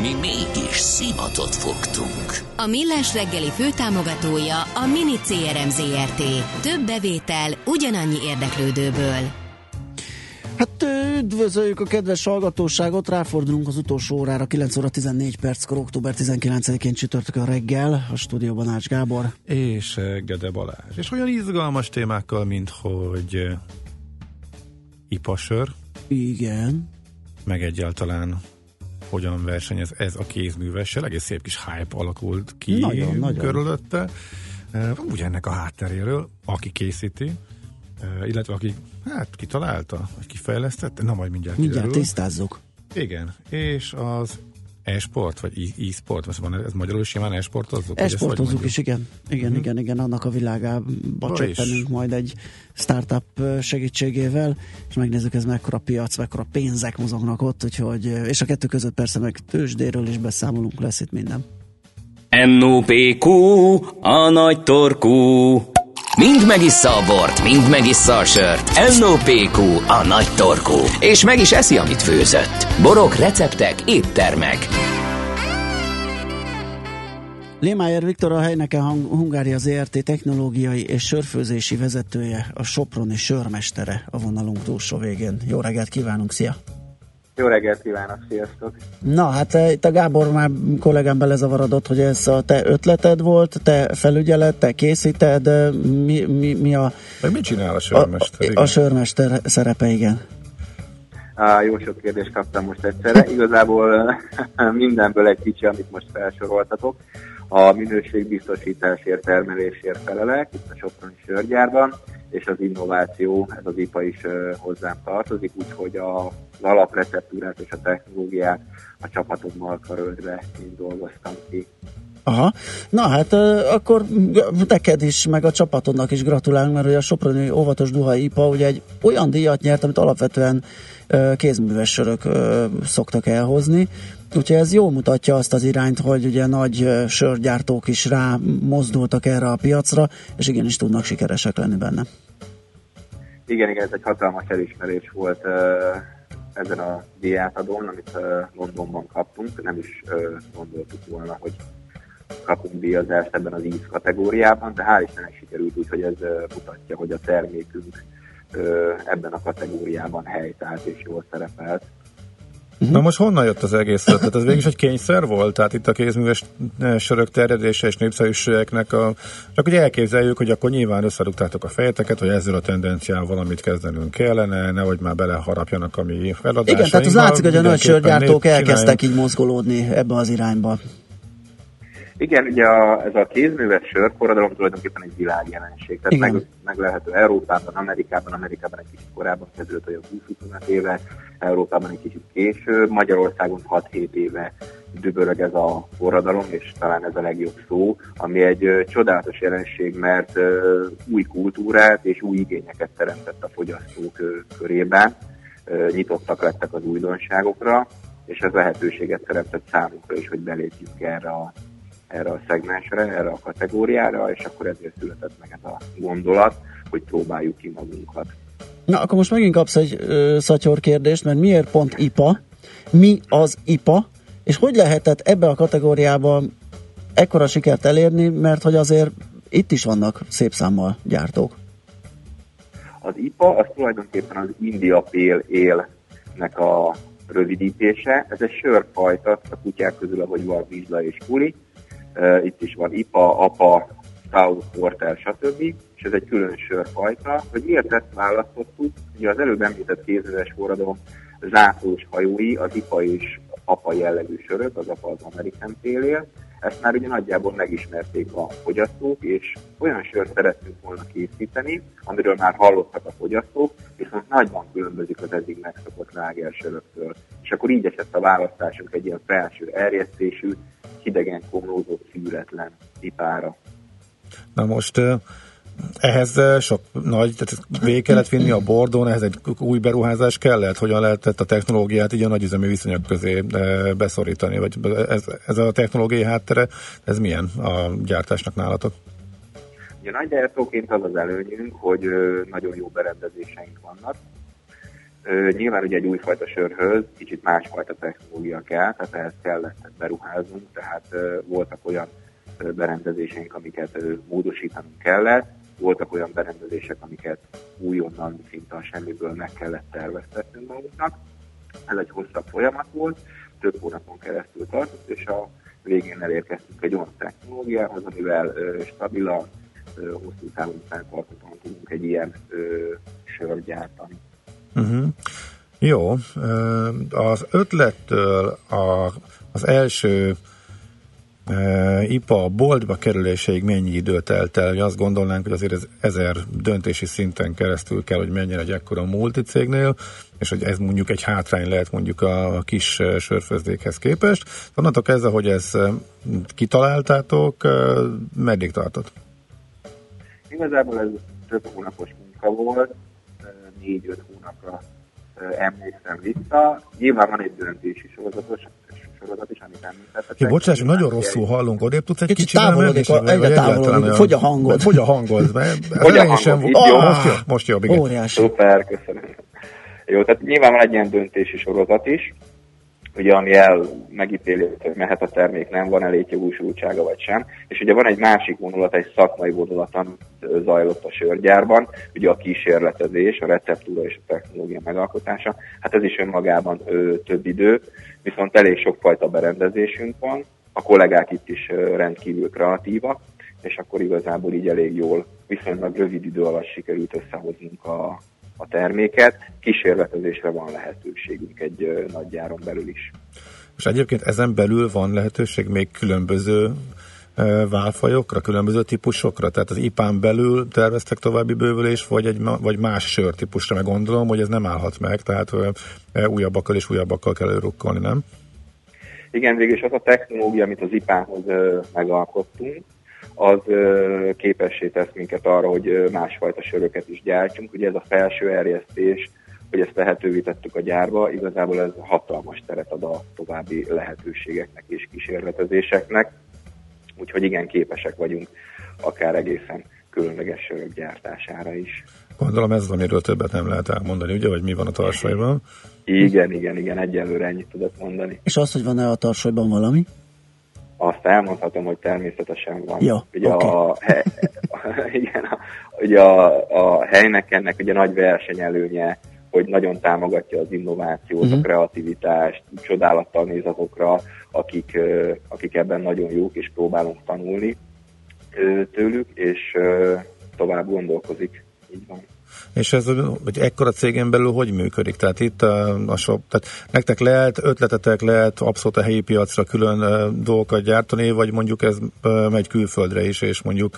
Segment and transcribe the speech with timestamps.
[0.00, 2.44] Mi mégis szimatot fogtunk.
[2.56, 6.22] A Millás reggeli főtámogatója a Mini CRM Zrt.
[6.62, 9.30] Több bevétel ugyanannyi érdeklődőből.
[10.56, 10.84] Hát
[11.18, 17.36] üdvözöljük a kedves hallgatóságot, ráfordulunk az utolsó órára, 9 óra 14 perckor, október 19-én csütörtök
[17.36, 19.34] a reggel, a stúdióban Ács Gábor.
[19.44, 20.96] És Gede Balázs.
[20.96, 23.46] És olyan izgalmas témákkal, mint hogy
[25.08, 25.72] ipasör.
[26.08, 26.88] Igen.
[27.44, 28.40] Meg egyáltalán
[29.08, 31.04] hogyan versenyez ez a kézművessel.
[31.04, 33.44] Egész szép kis hype alakult ki nagyon, nagyon.
[33.44, 34.10] körülötte.
[35.10, 37.30] Úgy ennek a hátteréről, aki készíti,
[38.26, 38.74] illetve aki
[39.04, 42.02] hát kitalálta, vagy kifejlesztette, na majd mindjárt Mindjárt kiderül.
[42.02, 42.60] tisztázzuk.
[42.94, 44.38] Igen, és az
[44.86, 48.00] e-sport, vagy e-sport, most van ez magyarul simán e-sportozzuk?
[48.00, 49.08] E-sportozzuk is, igen.
[49.28, 49.56] Igen, mm.
[49.56, 52.34] igen, igen, annak a világába csöppenünk majd egy
[52.72, 54.56] startup segítségével,
[54.88, 59.18] és megnézzük ez mekkora piac, mekkora pénzek mozognak ott, úgyhogy, és a kettő között persze
[59.18, 61.44] meg tőzsdéről is beszámolunk, lesz itt minden.
[62.30, 63.30] NOPQ,
[64.00, 65.62] a nagy torkú.
[66.18, 68.98] Mind megissza a bort, mind megissza a sört.
[68.98, 70.78] NOPQ, a nagy torkú.
[71.00, 72.66] És meg is eszi, amit főzött.
[72.82, 74.68] Borok, receptek, éttermek.
[77.60, 84.62] Lémájer Viktor a Heineken Hungária ZRT technológiai és sörfőzési vezetője, a Soproni sörmestere a vonalunk
[84.62, 85.40] túlsó végén.
[85.46, 86.56] Jó reggelt kívánunk, szia!
[87.36, 88.74] Jó reggelt kívánok, sziasztok!
[88.98, 93.60] Na, hát eh, itt a Gábor már kollégám belezavarodott, hogy ez a te ötleted volt,
[93.62, 96.92] te felügyeled, te készíted, eh, mi, mi, mi a...
[97.22, 98.50] Meg mit csinál a sörmester?
[98.54, 100.20] A, a sörmester szerepe, igen.
[101.34, 103.30] Á, jó sok kérdést kaptam most egyszerre.
[103.30, 104.16] Igazából
[104.72, 106.96] mindenből egy kicsi, amit most felsoroltatok.
[107.48, 111.94] A minőségbiztosításért, termelésért felelek, itt a Soproni sörgyárban,
[112.30, 114.20] és az innováció, ez az IPA is
[114.58, 118.60] hozzám tartozik, úgyhogy a, az alapreceptúrát és a technológiát
[119.00, 121.66] a csapatommal karöltve én dolgoztam ki.
[122.28, 122.52] Aha.
[122.88, 123.32] Na hát
[123.72, 124.04] akkor
[124.68, 128.82] neked is, meg a csapatodnak is gratulálunk, mert a Soproni Óvatos Duhai IPA ugye egy
[129.02, 130.64] olyan díjat nyert, amit alapvetően
[131.36, 132.22] kézműves sörök
[132.84, 133.88] szoktak elhozni.
[134.34, 139.50] Úgyhogy ez jól mutatja azt az irányt, hogy ugye nagy sörgyártók is rá mozdultak erre
[139.50, 142.02] a piacra, és igenis tudnak sikeresek lenni benne.
[143.46, 145.44] Igen, igen, ez egy hatalmas elismerés volt
[146.52, 148.10] ezen a díjátadón, amit
[148.54, 149.62] Londonban kaptunk.
[149.62, 150.02] Nem is
[150.56, 151.52] gondoltuk volna, hogy
[152.44, 156.14] kapunk díjazást ebben az íz kategóriában, de hál' Istennek sikerült úgy, hogy ez
[156.54, 158.02] mutatja, hogy a termékünk
[159.04, 161.82] ebben a kategóriában helytált és jól szerepelt.
[162.78, 162.96] Uh-huh.
[162.96, 165.54] Na most honnan jött az egész Tehát Ez végig egy kényszer volt?
[165.54, 166.44] Tehát itt a kézműves
[166.98, 169.14] sörök terjedése és népszerűségeknek a...
[169.54, 174.10] Csak hogy elképzeljük, hogy akkor nyilván összerúgtátok a fejeteket, hogy ezzel a tendenciával valamit kezdenünk
[174.10, 176.70] kellene, nehogy már beleharapjanak a mi feladásainkba.
[176.70, 180.78] Igen, tehát az látszik, hogy a nagy sörgyártók elkezdtek így mozgolódni ebbe az irányba.
[182.18, 186.00] Igen, ugye a, ez a kézműves sörforradalom tulajdonképpen egy világjelenség.
[186.00, 190.02] Tehát meg, meg lehető Európában, Amerikában, Amerikában egy kicsit korábban kezdődött, olyan
[190.60, 191.00] 20-25 éve,
[191.38, 194.52] Európában egy kicsit később, Magyarországon 6-7 éve
[195.00, 199.98] dübörög ez a forradalom, és talán ez a legjobb szó, ami egy ö, csodálatos jelenség,
[199.98, 205.14] mert ö, új kultúrát és új igényeket teremtett a fogyasztók ö, körében,
[205.64, 207.86] ö, nyitottak lettek az újdonságokra,
[208.26, 211.52] és ez lehetőséget teremtett számunkra is, hogy belépjünk erre a
[212.08, 216.54] erre a szegmensre, erre a kategóriára, és akkor ezért született meg ez a gondolat,
[216.90, 218.26] hogy próbáljuk ki magunkat.
[218.84, 222.38] Na, akkor most megint kapsz egy ö, szatyor kérdést, mert miért pont IPA?
[222.90, 224.08] Mi az IPA?
[224.44, 226.56] És hogy lehetett ebbe a kategóriában
[227.14, 229.10] ekkora sikert elérni, mert hogy azért
[229.48, 231.56] itt is vannak szép számmal gyártók.
[233.00, 236.94] Az IPA az tulajdonképpen az India Pale Ale-nek a
[237.26, 238.26] rövidítése.
[238.28, 241.54] Ez egy sörfajta, a kutyák közül, ahogy van vizsla és kuli,
[242.44, 243.88] itt is van IPA, APA,
[244.26, 245.60] Stout, Porter, stb.
[245.94, 247.42] És ez egy külön sörfajta.
[247.50, 248.92] Hogy miért ezt választottuk?
[249.16, 250.98] Ugye az előbb említett kézműves forradalom
[251.40, 256.26] zászlós hajói, az IPA és APA jellegű sörök, az APA az American Pale
[256.60, 262.54] ezt már ugye nagyjából megismerték a fogyasztók, és olyan sört szeretnénk volna készíteni, amiről már
[262.54, 267.14] hallottak a fogyasztók, viszont nagyban különbözik az eddig megszokott lágersöröktől.
[267.42, 270.50] És akkor így esett a választásunk egy ilyen felső erjesztésű,
[271.06, 272.70] hidegen komlózott, szűretlen
[273.00, 273.56] ipára.
[274.54, 275.00] Na most
[276.00, 281.00] Ehhez sok nagy, tehát végig kellett vinni a bordón, ehhez egy új beruházás kellett, hogyan
[281.00, 283.40] lehetett a technológiát így a nagyüzemi viszonyok közé
[283.96, 284.74] beszorítani, vagy
[285.08, 286.66] ez, ez a technológiai háttere,
[287.04, 288.92] ez milyen a gyártásnak nálatok?
[290.00, 292.00] Ugye nagygyártóként az az előnyünk, hogy
[292.50, 294.14] nagyon jó berendezéseink vannak.
[295.50, 301.06] Nyilván ugye egy újfajta sörhöz kicsit másfajta technológia kell, tehát ehhez kellett beruházunk, tehát
[301.44, 302.06] voltak olyan
[302.74, 307.38] berendezéseink, amiket módosítanunk kellett, voltak olyan berendezések, amiket
[307.78, 311.16] újonnan szinte a semmiből meg kellett terveztetnünk magunknak.
[311.86, 313.18] Ez egy hosszabb folyamat volt,
[313.60, 315.48] több hónapon keresztül tartott, és a
[315.82, 319.46] végén elérkeztünk egy olyan technológiához, amivel stabilan,
[319.94, 322.34] hosszú távon fenntartatóan tudunk egy ilyen
[323.24, 324.14] sört gyártani.
[324.76, 325.06] Uh-huh.
[325.78, 326.16] Jó,
[327.10, 329.12] az ötlettől a,
[329.52, 330.36] az első
[332.08, 334.82] IPA boltba kerüléséig mennyi idő telt el?
[334.82, 339.96] Azt gondolnánk, hogy azért ez ezer döntési szinten keresztül kell, hogy menjen egy ekkora multicégnél,
[340.38, 344.48] és hogy ez mondjuk egy hátrány lehet mondjuk a kis sörfőzdékhez képest.
[344.74, 345.72] Onnantól kezdve, hogy ez
[346.54, 347.68] kitaláltátok,
[348.36, 349.12] meddig tartott?
[350.48, 351.08] Igazából ez
[351.48, 352.94] több hónapos munka volt,
[353.80, 354.80] négy-öt hónapra
[355.58, 356.82] emlékszem vissza.
[356.98, 358.60] Nyilván van egy döntési sorozatos,
[359.20, 360.38] sorozat is, amit említettetek.
[360.38, 364.80] Ja, bocsáss, nagyon rosszul hallunk, odébb tudsz egy kicsit távolodik, egyre távolodik, fogy a hangod.
[364.80, 366.98] Fogy a hangod, mert fogy a hangod, sem, ah, jó?
[366.98, 367.98] Most jobb, most jobb, igen.
[367.98, 368.40] Óriási.
[368.40, 369.24] Szuper, köszönöm.
[370.06, 372.34] Jó, tehát nyilván van egy ilyen döntési sorozat is,
[373.16, 377.46] ugye ami el megítéli, hogy mehet a termék, nem van elég jogosultsága vagy sem.
[377.68, 380.26] És ugye van egy másik vonulat, egy szakmai vonulat, amit
[380.64, 385.54] zajlott a sörgyárban, ugye a kísérletezés, a receptúra és a technológia megalkotása.
[385.80, 387.80] Hát ez is önmagában ö, több idő,
[388.22, 393.20] viszont elég sokfajta berendezésünk van, a kollégák itt is rendkívül kreatívak,
[393.62, 398.18] és akkor igazából így elég jól, viszonylag rövid idő alatt sikerült összehoznunk a,
[398.56, 399.36] a terméket.
[399.60, 403.10] Kísérletezésre van lehetőségünk egy nagy gyáron belül is.
[403.76, 406.70] És egyébként ezen belül van lehetőség még különböző
[407.70, 409.50] válfajokra, különböző típusokra?
[409.50, 414.40] Tehát az IPÁN belül terveztek további bővülés, vagy, egy, vagy más sörtípusra, meg gondolom, hogy
[414.40, 415.50] ez nem állhat meg, tehát
[416.26, 418.20] újabbakkal és újabbakkal kell előrukkolni, nem?
[419.30, 421.44] Igen, végülis az a technológia, amit az IPÁNhoz
[421.92, 422.84] megalkottunk,
[423.38, 423.60] az
[424.36, 427.72] képessé tesz minket arra, hogy másfajta söröket is gyártsunk.
[427.72, 429.30] Ugye ez a felső erjesztés,
[429.70, 435.08] hogy ezt lehetővé tettük a gyárba, igazából ez hatalmas teret ad a további lehetőségeknek és
[435.12, 436.32] kísérletezéseknek.
[437.16, 438.48] Úgyhogy igen, képesek vagyunk
[439.02, 442.04] akár egészen különleges sörök gyártására is.
[442.38, 445.62] Gondolom ez az, amiről többet nem lehet elmondani, ugye, vagy mi van a tarsajban?
[446.04, 448.40] Igen, igen, igen, egyelőre ennyit tudok mondani.
[448.42, 450.04] És az, hogy van-e a tarsajban valami?
[450.96, 453.02] Azt elmondhatom, hogy természetesen van.
[453.02, 453.68] Ja, ugye, okay.
[453.68, 454.24] a, he,
[455.20, 455.58] igen, a,
[456.00, 459.18] ugye a, a helynek ennek ugye nagy versenyelőnye,
[459.50, 461.52] hogy nagyon támogatja az innovációt, uh-huh.
[461.52, 461.64] a mhm.
[461.64, 464.20] kreativitást, csodálattal néz azokra,
[464.50, 464.98] akik,
[465.48, 467.76] akik ebben nagyon jók, és próbálunk tanulni
[468.92, 469.76] tőlük, és
[470.56, 471.64] tovább gondolkozik.
[471.94, 472.18] Így van.
[472.72, 473.06] És ez
[473.44, 475.16] egy ekkora cégen belül hogy működik?
[475.16, 480.32] Tehát itt a, a shop, tehát nektek lehet, ötletetek lehet abszolút a helyi piacra külön
[480.44, 481.96] dolgokat gyártani, vagy mondjuk ez
[482.50, 483.94] megy külföldre is, és mondjuk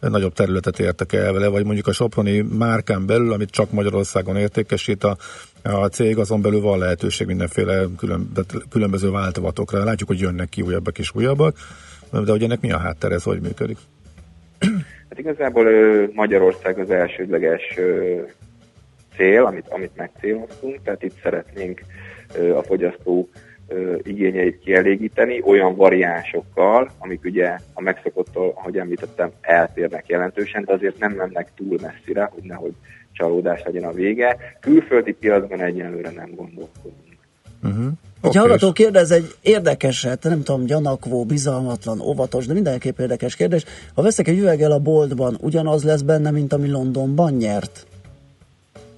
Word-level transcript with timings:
nagyobb 0.00 0.32
területet 0.32 0.78
értek 0.78 1.12
el 1.12 1.32
vele, 1.32 1.48
vagy 1.48 1.64
mondjuk 1.64 1.86
a 1.86 1.92
Soproni 1.92 2.40
márkán 2.40 3.06
belül, 3.06 3.32
amit 3.32 3.50
csak 3.50 3.70
Magyarországon 3.70 4.36
értékesít 4.36 5.04
a, 5.04 5.16
a 5.62 5.86
cég, 5.86 6.18
azon 6.18 6.40
belül 6.40 6.60
van 6.60 6.78
lehetőség 6.78 7.26
mindenféle 7.26 7.86
külön, 7.96 8.30
különböző 8.70 9.10
változatokra. 9.10 9.84
Látjuk, 9.84 10.08
hogy 10.08 10.20
jönnek 10.20 10.48
ki 10.48 10.62
újabbak 10.62 10.98
és 10.98 11.10
újabbak, 11.14 11.56
de 12.10 12.30
hogy 12.30 12.42
ennek 12.42 12.60
mi 12.60 12.72
a 12.72 12.78
háttere, 12.78 13.14
ez 13.14 13.22
hogy 13.22 13.40
működik? 13.40 13.78
Hát 15.08 15.18
igazából 15.18 15.66
Magyarország 16.12 16.78
az 16.78 16.90
elsődleges 16.90 17.78
cél, 19.16 19.44
amit, 19.44 19.68
amit 19.68 19.96
megcéloztunk, 19.96 20.82
tehát 20.82 21.02
itt 21.02 21.20
szeretnénk 21.22 21.80
a 22.54 22.62
fogyasztó 22.62 23.28
igényeit 24.02 24.58
kielégíteni 24.58 25.42
olyan 25.44 25.76
variánsokkal, 25.76 26.90
amik 26.98 27.24
ugye 27.24 27.56
a 27.74 27.80
megszokottól, 27.80 28.52
ahogy 28.54 28.78
említettem, 28.78 29.30
eltérnek 29.40 30.08
jelentősen, 30.08 30.64
de 30.64 30.72
azért 30.72 30.98
nem 30.98 31.12
mennek 31.12 31.48
túl 31.54 31.78
messzire, 31.82 32.30
hogy 32.32 32.42
nehogy 32.42 32.72
csalódás 33.12 33.62
legyen 33.64 33.84
a 33.84 33.92
vége. 33.92 34.36
Külföldi 34.60 35.12
piacban 35.12 35.60
egyenlőre 35.60 36.10
nem 36.10 36.34
gondolkodunk. 36.34 37.17
Uh-huh. 37.62 37.86
Egy 38.22 38.28
okay. 38.28 38.40
hallgató 38.40 38.72
kérdez 38.72 39.10
egy 39.10 39.34
érdekeset, 39.42 40.22
nem 40.22 40.42
tudom, 40.42 40.64
gyanakvó, 40.64 41.24
bizalmatlan, 41.24 42.00
óvatos, 42.00 42.46
de 42.46 42.52
mindenképp 42.52 42.98
érdekes 42.98 43.36
kérdés. 43.36 43.64
Ha 43.94 44.02
veszek 44.02 44.28
egy 44.28 44.38
üveggel 44.38 44.72
a 44.72 44.78
boltban, 44.78 45.36
ugyanaz 45.40 45.84
lesz 45.84 46.00
benne, 46.00 46.30
mint 46.30 46.52
ami 46.52 46.70
Londonban 46.70 47.32
nyert? 47.32 47.86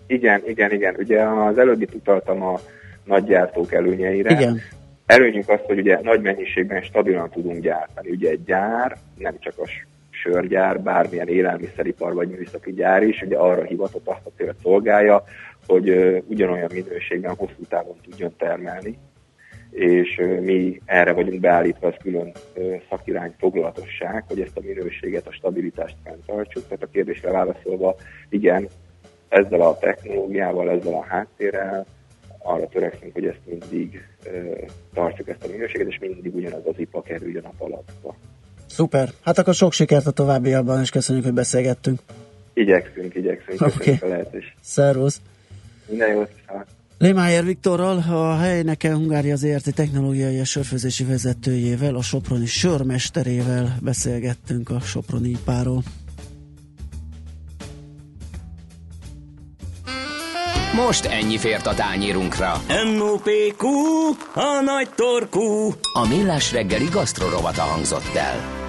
Igen, 0.06 0.42
igen, 0.46 0.72
igen. 0.72 0.94
Ugye 0.98 1.22
az 1.22 1.58
előbbi 1.58 1.88
utaltam 1.94 2.42
a 2.42 2.60
nagygyártók 3.04 3.72
előnyeire. 3.72 4.30
Igen. 4.30 4.60
Előnyünk 5.06 5.48
az, 5.48 5.58
hogy 5.62 5.78
ugye 5.78 6.00
nagy 6.02 6.20
mennyiségben 6.20 6.82
stabilan 6.82 7.30
tudunk 7.30 7.62
gyártani. 7.62 8.10
Ugye 8.10 8.30
egy 8.30 8.44
gyár, 8.44 8.96
nem 9.18 9.36
csak 9.38 9.54
a 9.56 9.66
sörgyár, 10.22 10.80
bármilyen 10.80 11.28
élelmiszeripar 11.28 12.14
vagy 12.14 12.28
műszaki 12.28 12.72
gyár 12.72 13.02
is, 13.02 13.22
ugye 13.22 13.36
arra 13.36 13.62
hivatott 13.62 14.08
azt 14.08 14.26
a 14.26 14.30
célt 14.36 14.56
szolgálja, 14.62 15.24
hogy 15.66 15.88
ugyanolyan 16.26 16.70
minőségben 16.72 17.34
hosszú 17.34 17.62
távon 17.68 17.96
tudjon 18.02 18.34
termelni, 18.36 18.98
és 19.70 20.20
mi 20.40 20.80
erre 20.84 21.12
vagyunk 21.12 21.40
beállítva, 21.40 21.86
az 21.86 21.94
külön 22.02 22.32
szakirány 22.88 23.34
foglalatosság, 23.38 24.24
hogy 24.28 24.40
ezt 24.40 24.56
a 24.56 24.60
minőséget, 24.64 25.26
a 25.26 25.32
stabilitást 25.32 25.96
fenntartsuk. 26.04 26.64
Tehát 26.64 26.82
a 26.82 26.90
kérdésre 26.92 27.30
válaszolva, 27.30 27.96
igen, 28.28 28.68
ezzel 29.28 29.60
a 29.60 29.78
technológiával, 29.78 30.70
ezzel 30.70 30.94
a 30.94 31.04
háttérrel 31.04 31.86
arra 32.42 32.68
törekszünk, 32.68 33.12
hogy 33.12 33.26
ezt 33.26 33.40
mindig 33.44 34.02
tartsuk 34.94 35.28
ezt 35.28 35.44
a 35.44 35.50
minőséget, 35.50 35.88
és 35.88 35.98
mindig 35.98 36.34
ugyanaz 36.34 36.66
az 36.66 36.78
IPA 36.78 37.02
kerüljön 37.02 37.44
a 37.44 37.52
palacba. 37.58 38.16
Szuper. 38.70 39.12
Hát 39.24 39.38
akkor 39.38 39.54
sok 39.54 39.72
sikert 39.72 40.06
a 40.06 40.10
továbbiakban, 40.10 40.80
és 40.80 40.90
köszönjük, 40.90 41.24
hogy 41.24 41.34
beszélgettünk. 41.34 42.00
Igyekszünk, 42.54 43.14
igyekszünk. 43.14 43.60
Oké. 43.60 43.98
Okay. 44.02 44.44
Szervusz. 44.60 45.20
Minden 45.88 46.12
jót. 46.12 46.28
Lémájer 46.98 47.44
Viktorral, 47.44 48.04
a 48.10 48.36
helyneke 48.36 48.92
Hungária 48.92 49.36
ZRT 49.36 49.74
technológiai 49.74 50.34
és 50.34 50.50
sörfőzési 50.50 51.04
vezetőjével, 51.04 51.94
a 51.94 52.02
Soproni 52.02 52.46
sörmesterével 52.46 53.76
beszélgettünk 53.82 54.70
a 54.70 54.80
Soproni 54.80 55.28
ipáról. 55.28 55.82
Most 60.74 61.04
ennyi 61.04 61.38
fért 61.38 61.66
a 61.66 61.74
tányérunkra. 61.74 62.52
M.O.P.Q. 62.96 63.66
A 64.34 64.60
nagy 64.64 64.88
torkú. 64.94 65.74
A 65.92 66.06
millás 66.08 66.52
reggeli 66.52 66.88
gasztrorovata 66.92 67.62
hangzott 67.62 68.14
el. 68.14 68.59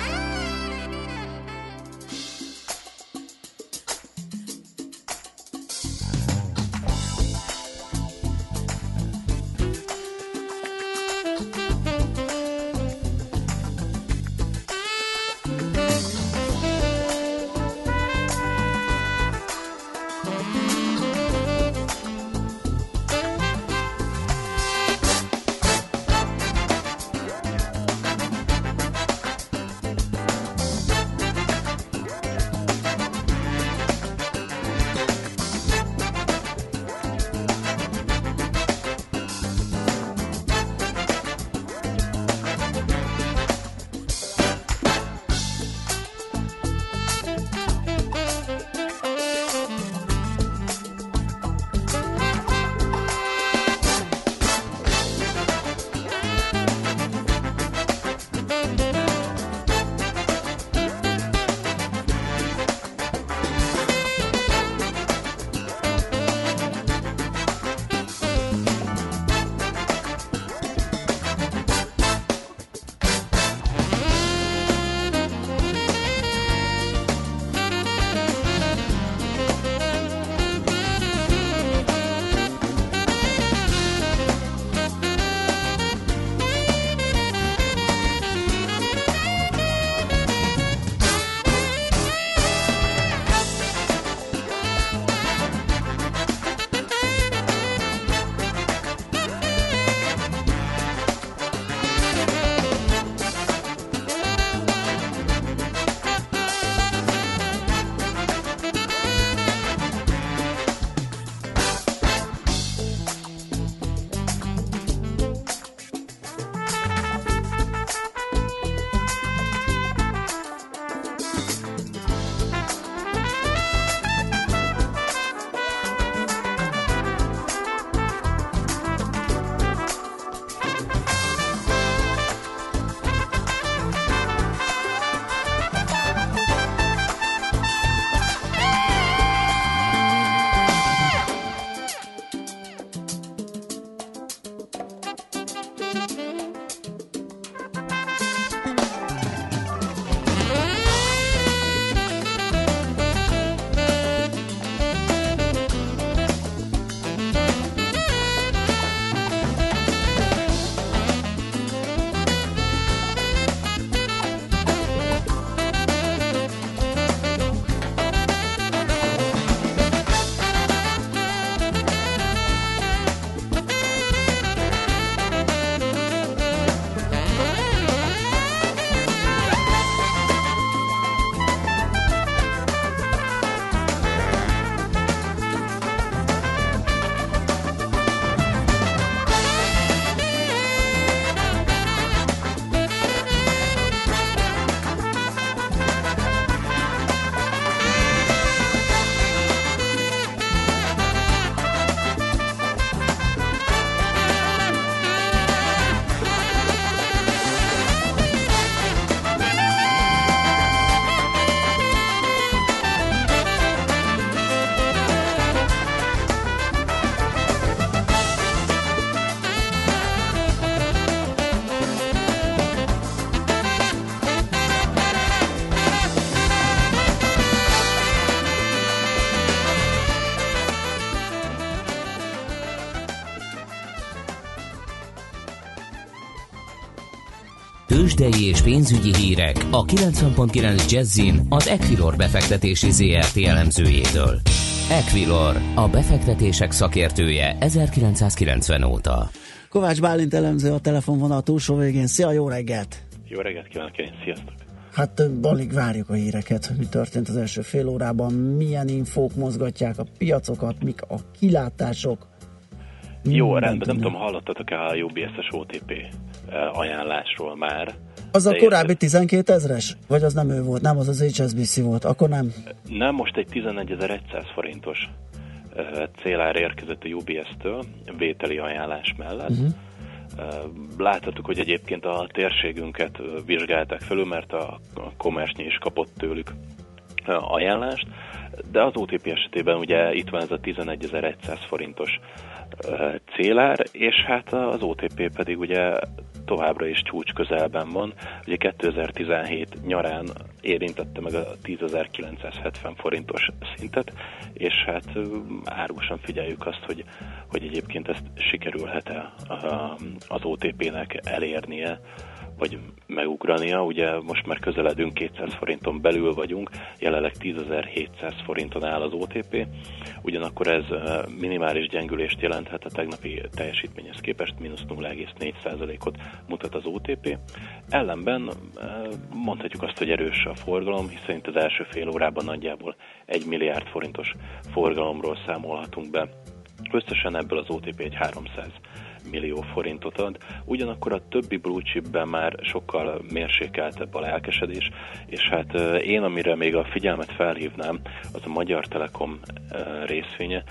Tőzsdei 238.22 238.48
és 238.48 238.62
pénzügyi 238.62 239.16
hírek 239.16 239.56
a 239.72 239.86
90.9 239.86 240.92
Jazzin 240.92 241.42
az 241.50 241.68
Equilor 241.68 242.16
befektetési 242.16 242.92
ZRT 242.92 243.46
elemzőjétől. 243.46 244.40
Equilor, 244.90 245.56
a 245.75 245.88
befektetések 245.88 246.72
szakértője 246.72 247.58
1990 247.60 248.84
óta. 248.84 249.30
Kovács 249.70 250.01
Bálint 250.01 250.34
elemző 250.34 250.72
a 250.72 250.80
telefonvonal 250.80 251.42
túlsó 251.42 251.75
végén. 251.75 252.08
Szia, 252.08 252.32
jó 252.32 252.50
reggelt! 252.50 253.04
Jó 253.28 253.40
reggelt 253.40 253.68
kívánok 253.68 253.98
én, 253.98 254.12
sziasztok! 254.24 254.54
Hát 254.92 255.22
alig 255.42 255.74
várjuk 255.74 256.10
a 256.10 256.13
híreket, 256.13 256.66
hogy 256.66 256.78
mi 256.78 256.86
történt 256.86 257.30
az 257.30 257.38
első 257.38 257.62
fél 257.62 257.88
órában, 257.88 258.34
milyen 258.34 258.88
infók 258.88 259.36
mozgatják 259.36 259.98
a 259.98 260.06
piacokat, 260.18 260.84
mik 260.84 261.01
a 261.01 261.16
kilátások. 261.40 262.31
Jó, 263.24 263.58
rendben, 263.58 263.88
nem 263.88 263.96
tudom, 263.96 264.13
hallottatok-e 264.13 264.86
a 264.86 264.96
UBS-es 264.96 265.48
OTP 265.51 265.92
eh, 265.92 266.78
ajánlásról 266.78 267.56
már? 267.56 267.94
Az 268.32 268.46
a 268.46 268.56
korábbi 268.56 268.96
12 268.96 269.54
ezres? 269.54 269.98
Vagy 270.08 270.24
az 270.24 270.34
nem 270.34 270.50
ő 270.50 270.63
volt? 270.63 270.82
Nem, 270.82 270.98
az 270.98 271.08
az 271.08 271.24
HSBC 271.24 271.82
volt. 271.82 272.06
Akkor 272.06 272.30
nem? 272.30 272.54
Nem, 272.90 273.16
most 273.16 273.38
egy 273.38 273.48
11.100 273.51 274.46
forintos 274.54 275.10
eh, 275.75 275.86
célár 276.22 276.56
érkezett 276.56 277.04
a 277.04 277.08
UBS-től, 277.08 277.84
vételi 278.18 278.58
ajánlás 278.58 279.13
mellett. 279.18 279.50
Uh-huh. 279.50 279.74
Láthattuk, 280.98 281.46
hogy 281.46 281.60
egyébként 281.60 282.06
a 282.06 282.28
térségünket 282.32 283.20
vizsgálták 283.46 284.01
felül, 284.01 284.25
mert 284.25 284.54
a 284.54 284.80
Komersnyi 285.18 285.63
is 285.63 285.78
kapott 285.78 286.10
tőlük 286.18 286.54
ajánlást, 287.28 288.08
de 288.72 288.84
az 288.84 288.96
OTP 288.96 289.28
esetében 289.28 289.78
ugye 289.78 290.13
itt 290.13 290.30
van 290.30 290.42
ez 290.42 290.51
a 290.51 290.60
11.100 290.60 291.60
forintos 291.68 292.20
célár, 293.36 293.86
és 293.92 294.16
hát 294.25 294.54
az 294.54 294.82
OTP 294.82 295.32
pedig 295.36 295.60
ugye 295.60 295.94
továbbra 296.46 296.88
is 296.88 297.01
csúcs 297.01 297.34
közelben 297.34 297.90
van. 297.90 298.13
Ugye 298.48 298.56
2017 298.56 299.86
nyarán 299.86 300.25
érintette 300.62 301.22
meg 301.22 301.34
a 301.34 301.46
10.970 301.63 302.94
forintos 302.96 303.48
szintet, 303.75 304.13
és 304.54 304.74
hát 304.86 305.06
árulósan 305.66 306.18
figyeljük 306.18 306.66
azt, 306.66 306.84
hogy, 306.86 307.04
hogy 307.50 307.63
egyébként 307.63 308.08
ezt 308.08 308.24
sikerülhet-e 308.36 309.34
az 310.28 310.44
OTP-nek 310.44 311.20
elérnie 311.24 312.00
vagy 312.62 312.80
megugrania. 313.08 313.84
Ugye 313.84 314.20
most 314.20 314.46
már 314.46 314.60
közeledünk 314.60 315.13
200 315.13 315.53
forinton 315.53 316.01
belül 316.01 316.34
vagyunk, 316.34 316.70
jelenleg 317.00 317.34
10.700 317.39 318.34
forinton 318.46 318.84
áll 318.84 319.01
az 319.01 319.13
OTP, 319.13 319.68
ugyanakkor 320.22 320.68
ez 320.68 320.84
minimális 321.39 321.88
gyengülést 321.88 322.41
jelenthet 322.41 322.86
a 322.86 322.89
tegnapi 322.89 323.41
teljesítményhez 323.56 324.20
képest, 324.20 324.60
mínusz 324.60 324.84
0,4%-ot 324.89 326.18
mutat 326.48 326.75
az 326.75 326.86
OTP. 326.86 327.38
Ellenben 327.89 328.51
mondhatjuk 329.34 329.84
azt, 329.84 329.98
hogy 329.98 330.10
erős 330.10 330.46
a 330.46 330.56
forgalom, 330.56 331.10
hiszen 331.10 331.36
itt 331.36 331.48
az 331.48 331.56
első 331.56 331.88
fél 331.89 332.10
órában 332.10 332.46
nagyjából 332.46 332.96
1 333.25 333.46
milliárd 333.46 333.88
forintos 333.88 334.34
forgalomról 334.72 335.38
számolhatunk 335.46 336.12
be. 336.12 336.30
Összesen 336.91 337.36
ebből 337.36 337.58
az 337.58 337.70
OTP 337.70 338.00
egy 338.00 338.15
300 338.15 338.68
millió 339.32 339.62
forintot 339.74 340.18
ad. 340.18 340.38
Ugyanakkor 340.66 341.13
a 341.13 341.28
többi 341.30 341.58
blue 341.58 341.82
chipben 341.82 342.28
már 342.28 342.60
sokkal 342.62 343.22
mérsékeltebb 343.34 344.13
a 344.13 344.20
lelkesedés, 344.20 344.90
és 345.25 345.50
hát 345.50 345.74
én, 346.01 346.22
amire 346.22 346.56
még 346.56 346.75
a 346.75 346.86
figyelmet 346.92 347.32
felhívnám, 347.32 348.00
az 348.34 348.42
a 348.46 348.50
Magyar 348.50 348.88
Telekom 348.88 349.40
részvénye, 350.06 350.63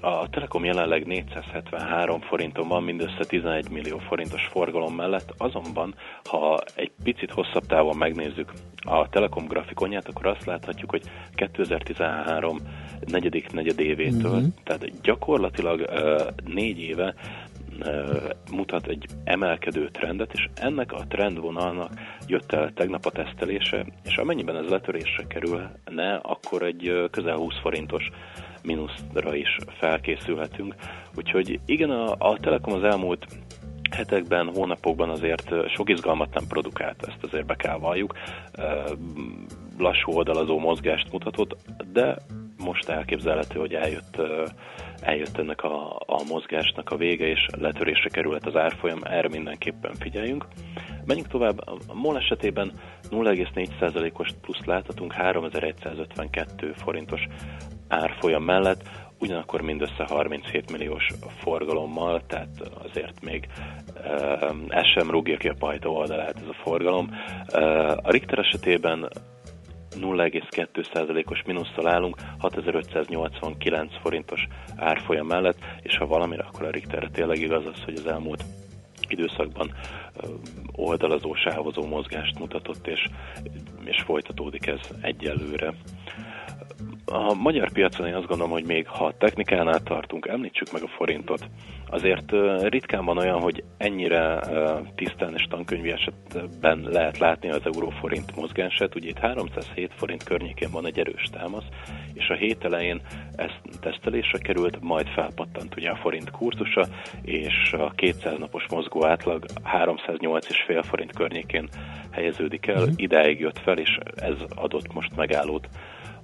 a 0.00 0.28
Telekom 0.28 0.64
jelenleg 0.64 1.06
473 1.06 2.20
forinton 2.20 2.68
van, 2.68 2.82
mindössze 2.82 3.24
11 3.28 3.70
millió 3.70 3.98
forintos 3.98 4.46
forgalom 4.46 4.94
mellett, 4.94 5.34
azonban, 5.36 5.94
ha 6.24 6.58
egy 6.74 6.90
picit 7.02 7.30
hosszabb 7.30 7.66
távon 7.66 7.96
megnézzük 7.96 8.52
a 8.76 9.08
Telekom 9.08 9.46
grafikonját, 9.46 10.08
akkor 10.08 10.26
azt 10.26 10.44
láthatjuk, 10.44 10.90
hogy 10.90 11.02
2013 11.34 12.58
negyedik 13.06 13.52
negyedévétől, 13.52 14.32
uh-huh. 14.32 14.52
tehát 14.64 15.00
gyakorlatilag 15.02 15.80
uh, 15.80 16.20
négy 16.54 16.78
éve 16.78 17.14
mutat 18.52 18.86
egy 18.86 19.06
emelkedő 19.24 19.88
trendet, 19.88 20.32
és 20.32 20.48
ennek 20.54 20.92
a 20.92 21.04
trendvonalnak 21.08 21.92
jött 22.26 22.52
el 22.52 22.72
tegnap 22.74 23.06
a 23.06 23.10
tesztelése, 23.10 23.86
és 24.04 24.16
amennyiben 24.16 24.56
ez 24.56 24.70
letörésre 24.70 25.26
kerülne, 25.26 26.14
akkor 26.22 26.62
egy 26.62 27.08
közel 27.10 27.36
20 27.36 27.54
forintos 27.62 28.10
mínuszra 28.62 29.34
is 29.34 29.56
felkészülhetünk. 29.78 30.74
Úgyhogy 31.16 31.60
igen, 31.66 31.90
a, 31.90 32.14
a 32.18 32.36
Telekom 32.36 32.74
az 32.74 32.84
elmúlt 32.84 33.26
hetekben, 33.90 34.50
hónapokban 34.54 35.08
azért 35.08 35.70
sok 35.74 35.88
izgalmat 35.88 36.34
nem 36.34 36.46
produkált, 36.48 37.06
ezt 37.06 37.24
azért 37.24 37.46
be 37.46 37.56
kell 37.56 37.78
valljuk. 37.78 38.14
Lassú 39.78 40.12
oldalazó 40.12 40.58
mozgást 40.58 41.12
mutatott, 41.12 41.56
de 41.92 42.16
most 42.64 42.88
elképzelhető, 42.88 43.58
hogy 43.58 43.74
eljött, 43.74 44.16
eljött 45.00 45.38
ennek 45.38 45.62
a, 45.62 45.96
a 46.06 46.22
mozgásnak 46.28 46.90
a 46.90 46.96
vége, 46.96 47.26
és 47.26 47.46
letörésre 47.58 48.08
került 48.08 48.46
az 48.46 48.56
árfolyam, 48.56 48.98
erre 49.02 49.28
mindenképpen 49.28 49.94
figyeljünk. 49.94 50.46
Menjünk 51.04 51.28
tovább, 51.28 51.58
a 51.88 51.94
MOL 51.94 52.16
esetében 52.16 52.72
0,4%-os 53.10 54.28
plusz 54.40 54.64
láthatunk 54.64 55.12
3152 55.12 56.72
forintos 56.72 57.20
árfolyam 57.88 58.44
mellett, 58.44 58.82
ugyanakkor 59.20 59.60
mindössze 59.60 60.04
37 60.08 60.70
milliós 60.70 61.06
forgalommal, 61.38 62.22
tehát 62.26 62.48
azért 62.82 63.24
még 63.24 63.48
ez 64.68 64.86
sem 64.94 65.10
rúgja 65.10 65.36
ki 65.36 65.48
a 65.48 65.54
pajtó 65.58 65.96
oldalát 65.96 66.36
ez 66.36 66.48
a 66.48 66.62
forgalom. 66.62 67.10
A 68.02 68.10
Richter 68.10 68.38
esetében 68.38 69.08
0,2%-os 69.90 71.42
mínusszal 71.46 71.88
állunk, 71.88 72.16
6589 72.38 74.00
forintos 74.02 74.46
árfolyam 74.76 75.26
mellett, 75.26 75.58
és 75.82 75.96
ha 75.96 76.06
valamire, 76.06 76.42
akkor 76.42 76.66
a 76.66 76.70
Richterre 76.70 77.08
tényleg 77.08 77.40
igaz 77.40 77.66
az, 77.66 77.84
hogy 77.84 77.94
az 77.94 78.06
elmúlt 78.06 78.44
időszakban 79.08 79.74
oldalazó, 80.72 81.34
sávozó 81.34 81.86
mozgást 81.86 82.38
mutatott, 82.38 82.86
és, 82.86 83.08
és 83.84 84.02
folytatódik 84.02 84.66
ez 84.66 84.80
egyelőre. 85.00 85.74
A 87.04 87.34
magyar 87.34 87.72
piacon 87.72 88.06
én 88.06 88.14
azt 88.14 88.26
gondolom, 88.26 88.52
hogy 88.52 88.66
még 88.66 88.86
ha 88.86 89.04
a 89.04 89.14
technikánál 89.18 89.82
tartunk, 89.82 90.26
említsük 90.26 90.72
meg 90.72 90.82
a 90.82 90.88
forintot. 90.96 91.48
Azért 91.86 92.32
ritkán 92.60 93.04
van 93.04 93.18
olyan, 93.18 93.40
hogy 93.40 93.64
ennyire 93.76 94.40
tisztán 94.94 95.34
és 95.34 95.46
tankönyvi 95.48 95.90
esetben 95.90 96.86
lehet 96.90 97.18
látni 97.18 97.50
az 97.50 97.60
euróforint 97.64 98.36
mozgását. 98.36 98.94
Ugye 98.94 99.08
itt 99.08 99.18
307 99.18 99.92
forint 99.96 100.22
környékén 100.22 100.70
van 100.70 100.86
egy 100.86 100.98
erős 100.98 101.28
támasz, 101.32 101.66
és 102.12 102.28
a 102.28 102.34
hét 102.34 102.64
elején 102.64 103.00
ez 103.36 103.50
tesztelésre 103.80 104.38
került, 104.38 104.80
majd 104.80 105.08
felpattant 105.08 105.76
ugye 105.76 105.90
a 105.90 105.96
forint 105.96 106.30
kurzusa, 106.30 106.86
és 107.22 107.72
a 107.72 107.92
200 107.96 108.38
napos 108.38 108.66
mozgó 108.70 109.06
átlag 109.06 109.44
308,5 109.64 110.84
forint 110.88 111.12
környékén 111.12 111.68
helyeződik 112.10 112.66
el, 112.66 112.82
uh-huh. 112.82 112.94
idáig 112.96 113.40
jött 113.40 113.58
fel, 113.58 113.78
és 113.78 113.98
ez 114.14 114.36
adott 114.54 114.92
most 114.92 115.16
megállót 115.16 115.68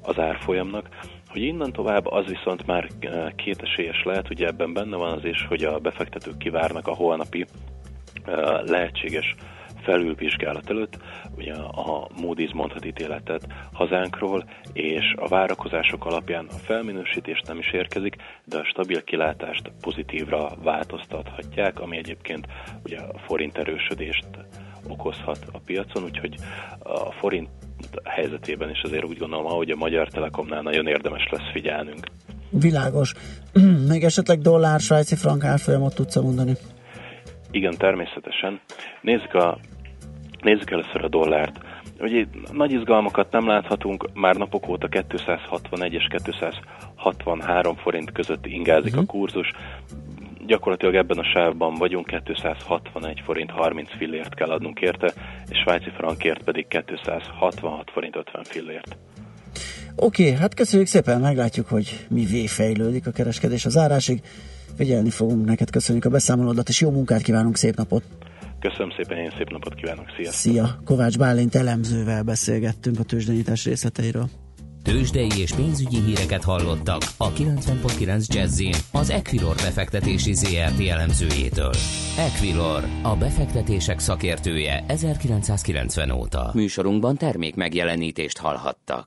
az 0.07 0.19
árfolyamnak. 0.19 0.89
Hogy 1.29 1.43
innen 1.43 1.73
tovább 1.73 2.07
az 2.07 2.27
viszont 2.27 2.67
már 2.67 2.89
eh, 3.01 3.27
kétesélyes 3.37 4.03
lehet, 4.05 4.31
ugye 4.31 4.47
ebben 4.47 4.73
benne 4.73 4.97
van 4.97 5.13
az 5.13 5.25
is, 5.25 5.47
hogy 5.49 5.65
a 5.65 5.79
befektetők 5.79 6.39
kivárnak 6.39 6.87
a 6.87 6.95
holnapi 6.95 7.47
eh, 8.25 8.61
lehetséges 8.65 9.35
felülvizsgálat 9.87 10.71
előtt, 10.71 10.97
ugye 11.37 11.55
a 11.55 12.09
Moody's 12.23 12.55
mondhat 12.55 12.85
ítéletet 12.85 13.47
hazánkról, 13.73 14.45
és 14.73 15.15
a 15.17 15.29
várakozások 15.29 16.05
alapján 16.05 16.47
a 16.51 16.59
felminősítés 16.65 17.41
nem 17.47 17.59
is 17.59 17.73
érkezik, 17.73 18.17
de 18.45 18.59
a 18.59 18.65
stabil 18.65 19.05
kilátást 19.05 19.73
pozitívra 19.81 20.49
változtathatják, 20.63 21.81
ami 21.81 21.97
egyébként 21.97 22.47
ugye 22.85 22.99
a 22.99 23.19
forint 23.27 23.59
erősödést 23.59 24.27
okozhat 24.89 25.39
a 25.53 25.59
piacon, 25.67 26.03
úgyhogy 26.03 26.35
a 26.79 27.13
forint 27.13 27.49
helyzetében 28.05 28.71
is 28.71 28.81
azért 28.83 29.05
úgy 29.05 29.19
gondolom, 29.19 29.47
ahogy 29.47 29.71
a 29.71 29.77
Magyar 29.77 30.09
Telekomnál 30.09 30.63
nagyon 30.63 30.87
érdemes 30.87 31.29
lesz 31.31 31.51
figyelnünk. 31.53 32.07
Világos. 32.51 33.15
Még 33.93 34.05
esetleg 34.05 34.39
dollár, 34.39 34.81
svájci 34.81 35.15
frank 35.17 35.45
árfolyamot 35.45 35.95
tudsz 35.95 36.17
mondani? 36.17 36.53
Igen, 37.51 37.75
természetesen. 37.79 38.61
Nézzük, 39.01 39.35
a, 39.35 39.59
nézzük 40.47 40.71
először 40.71 41.05
a 41.05 41.09
dollárt. 41.09 41.59
Ugye 42.01 42.25
nagy 42.53 42.73
izgalmakat 42.73 43.31
nem 43.31 43.47
láthatunk, 43.47 44.09
már 44.15 44.37
napok 44.37 44.69
óta 44.69 44.89
261 44.89 45.93
és 45.93 46.07
263 46.25 47.77
forint 47.77 48.13
között 48.13 48.47
ingázik 48.47 48.95
uh-huh. 48.95 48.99
a 48.99 49.03
mhm. 49.03 49.11
kurzus 49.11 49.51
gyakorlatilag 50.47 50.95
ebben 50.95 51.19
a 51.19 51.25
sávban 51.25 51.75
vagyunk, 51.75 52.07
261 52.07 53.21
forint 53.25 53.51
30 53.51 53.89
fillért 53.99 54.35
kell 54.35 54.51
adnunk 54.51 54.81
érte, 54.81 55.13
és 55.49 55.59
svájci 55.59 55.91
frankért 55.91 56.43
pedig 56.43 56.67
266 56.69 57.91
forint 57.91 58.17
50 58.17 58.43
fillért. 58.45 58.97
Oké, 59.97 60.25
okay, 60.25 60.37
hát 60.37 60.55
köszönjük 60.55 60.89
szépen, 60.89 61.21
meglátjuk, 61.21 61.69
hogy 61.69 62.07
mi 62.09 62.47
fejlődik 62.47 63.07
a 63.07 63.11
kereskedés 63.11 63.65
az 63.65 63.77
árásig. 63.77 64.21
Figyelni 64.77 65.11
fogunk, 65.11 65.47
neked 65.47 65.71
köszönjük 65.71 66.05
a 66.05 66.11
beszámolódat, 66.11 66.69
és 66.69 66.81
jó 66.81 66.91
munkát 66.91 67.23
kívánunk, 67.23 67.57
szép 67.57 67.77
napot! 67.77 68.03
Köszönöm 68.69 68.91
szépen, 68.97 69.19
én 69.19 69.33
szép 69.37 69.51
napot 69.51 69.75
kívánok, 69.75 70.07
szia! 70.17 70.31
Szia! 70.31 70.81
Kovács 70.85 71.19
Bálint 71.19 71.55
elemzővel 71.55 72.23
beszélgettünk 72.23 72.99
a 72.99 73.03
tőzsdenyítás 73.03 73.65
részleteiről. 73.65 74.29
Tőzsdei 74.83 75.41
és 75.41 75.53
pénzügyi 75.53 76.01
híreket 76.01 76.45
hallottak 76.45 77.03
a 77.17 77.33
90.9 77.33 78.27
jazz 78.27 78.63
az 78.93 79.11
Equilor 79.11 79.55
befektetési 79.55 80.35
ZRT 80.35 80.89
elemzőjétől. 80.89 81.73
Equilor, 82.19 82.85
a 83.03 83.17
befektetések 83.17 83.99
szakértője 83.99 84.85
1990 84.89 86.11
óta. 86.11 86.51
Műsorunkban 86.55 87.17
termék 87.17 87.55
megjelenítést 87.55 88.39
hallhattak. 88.39 89.07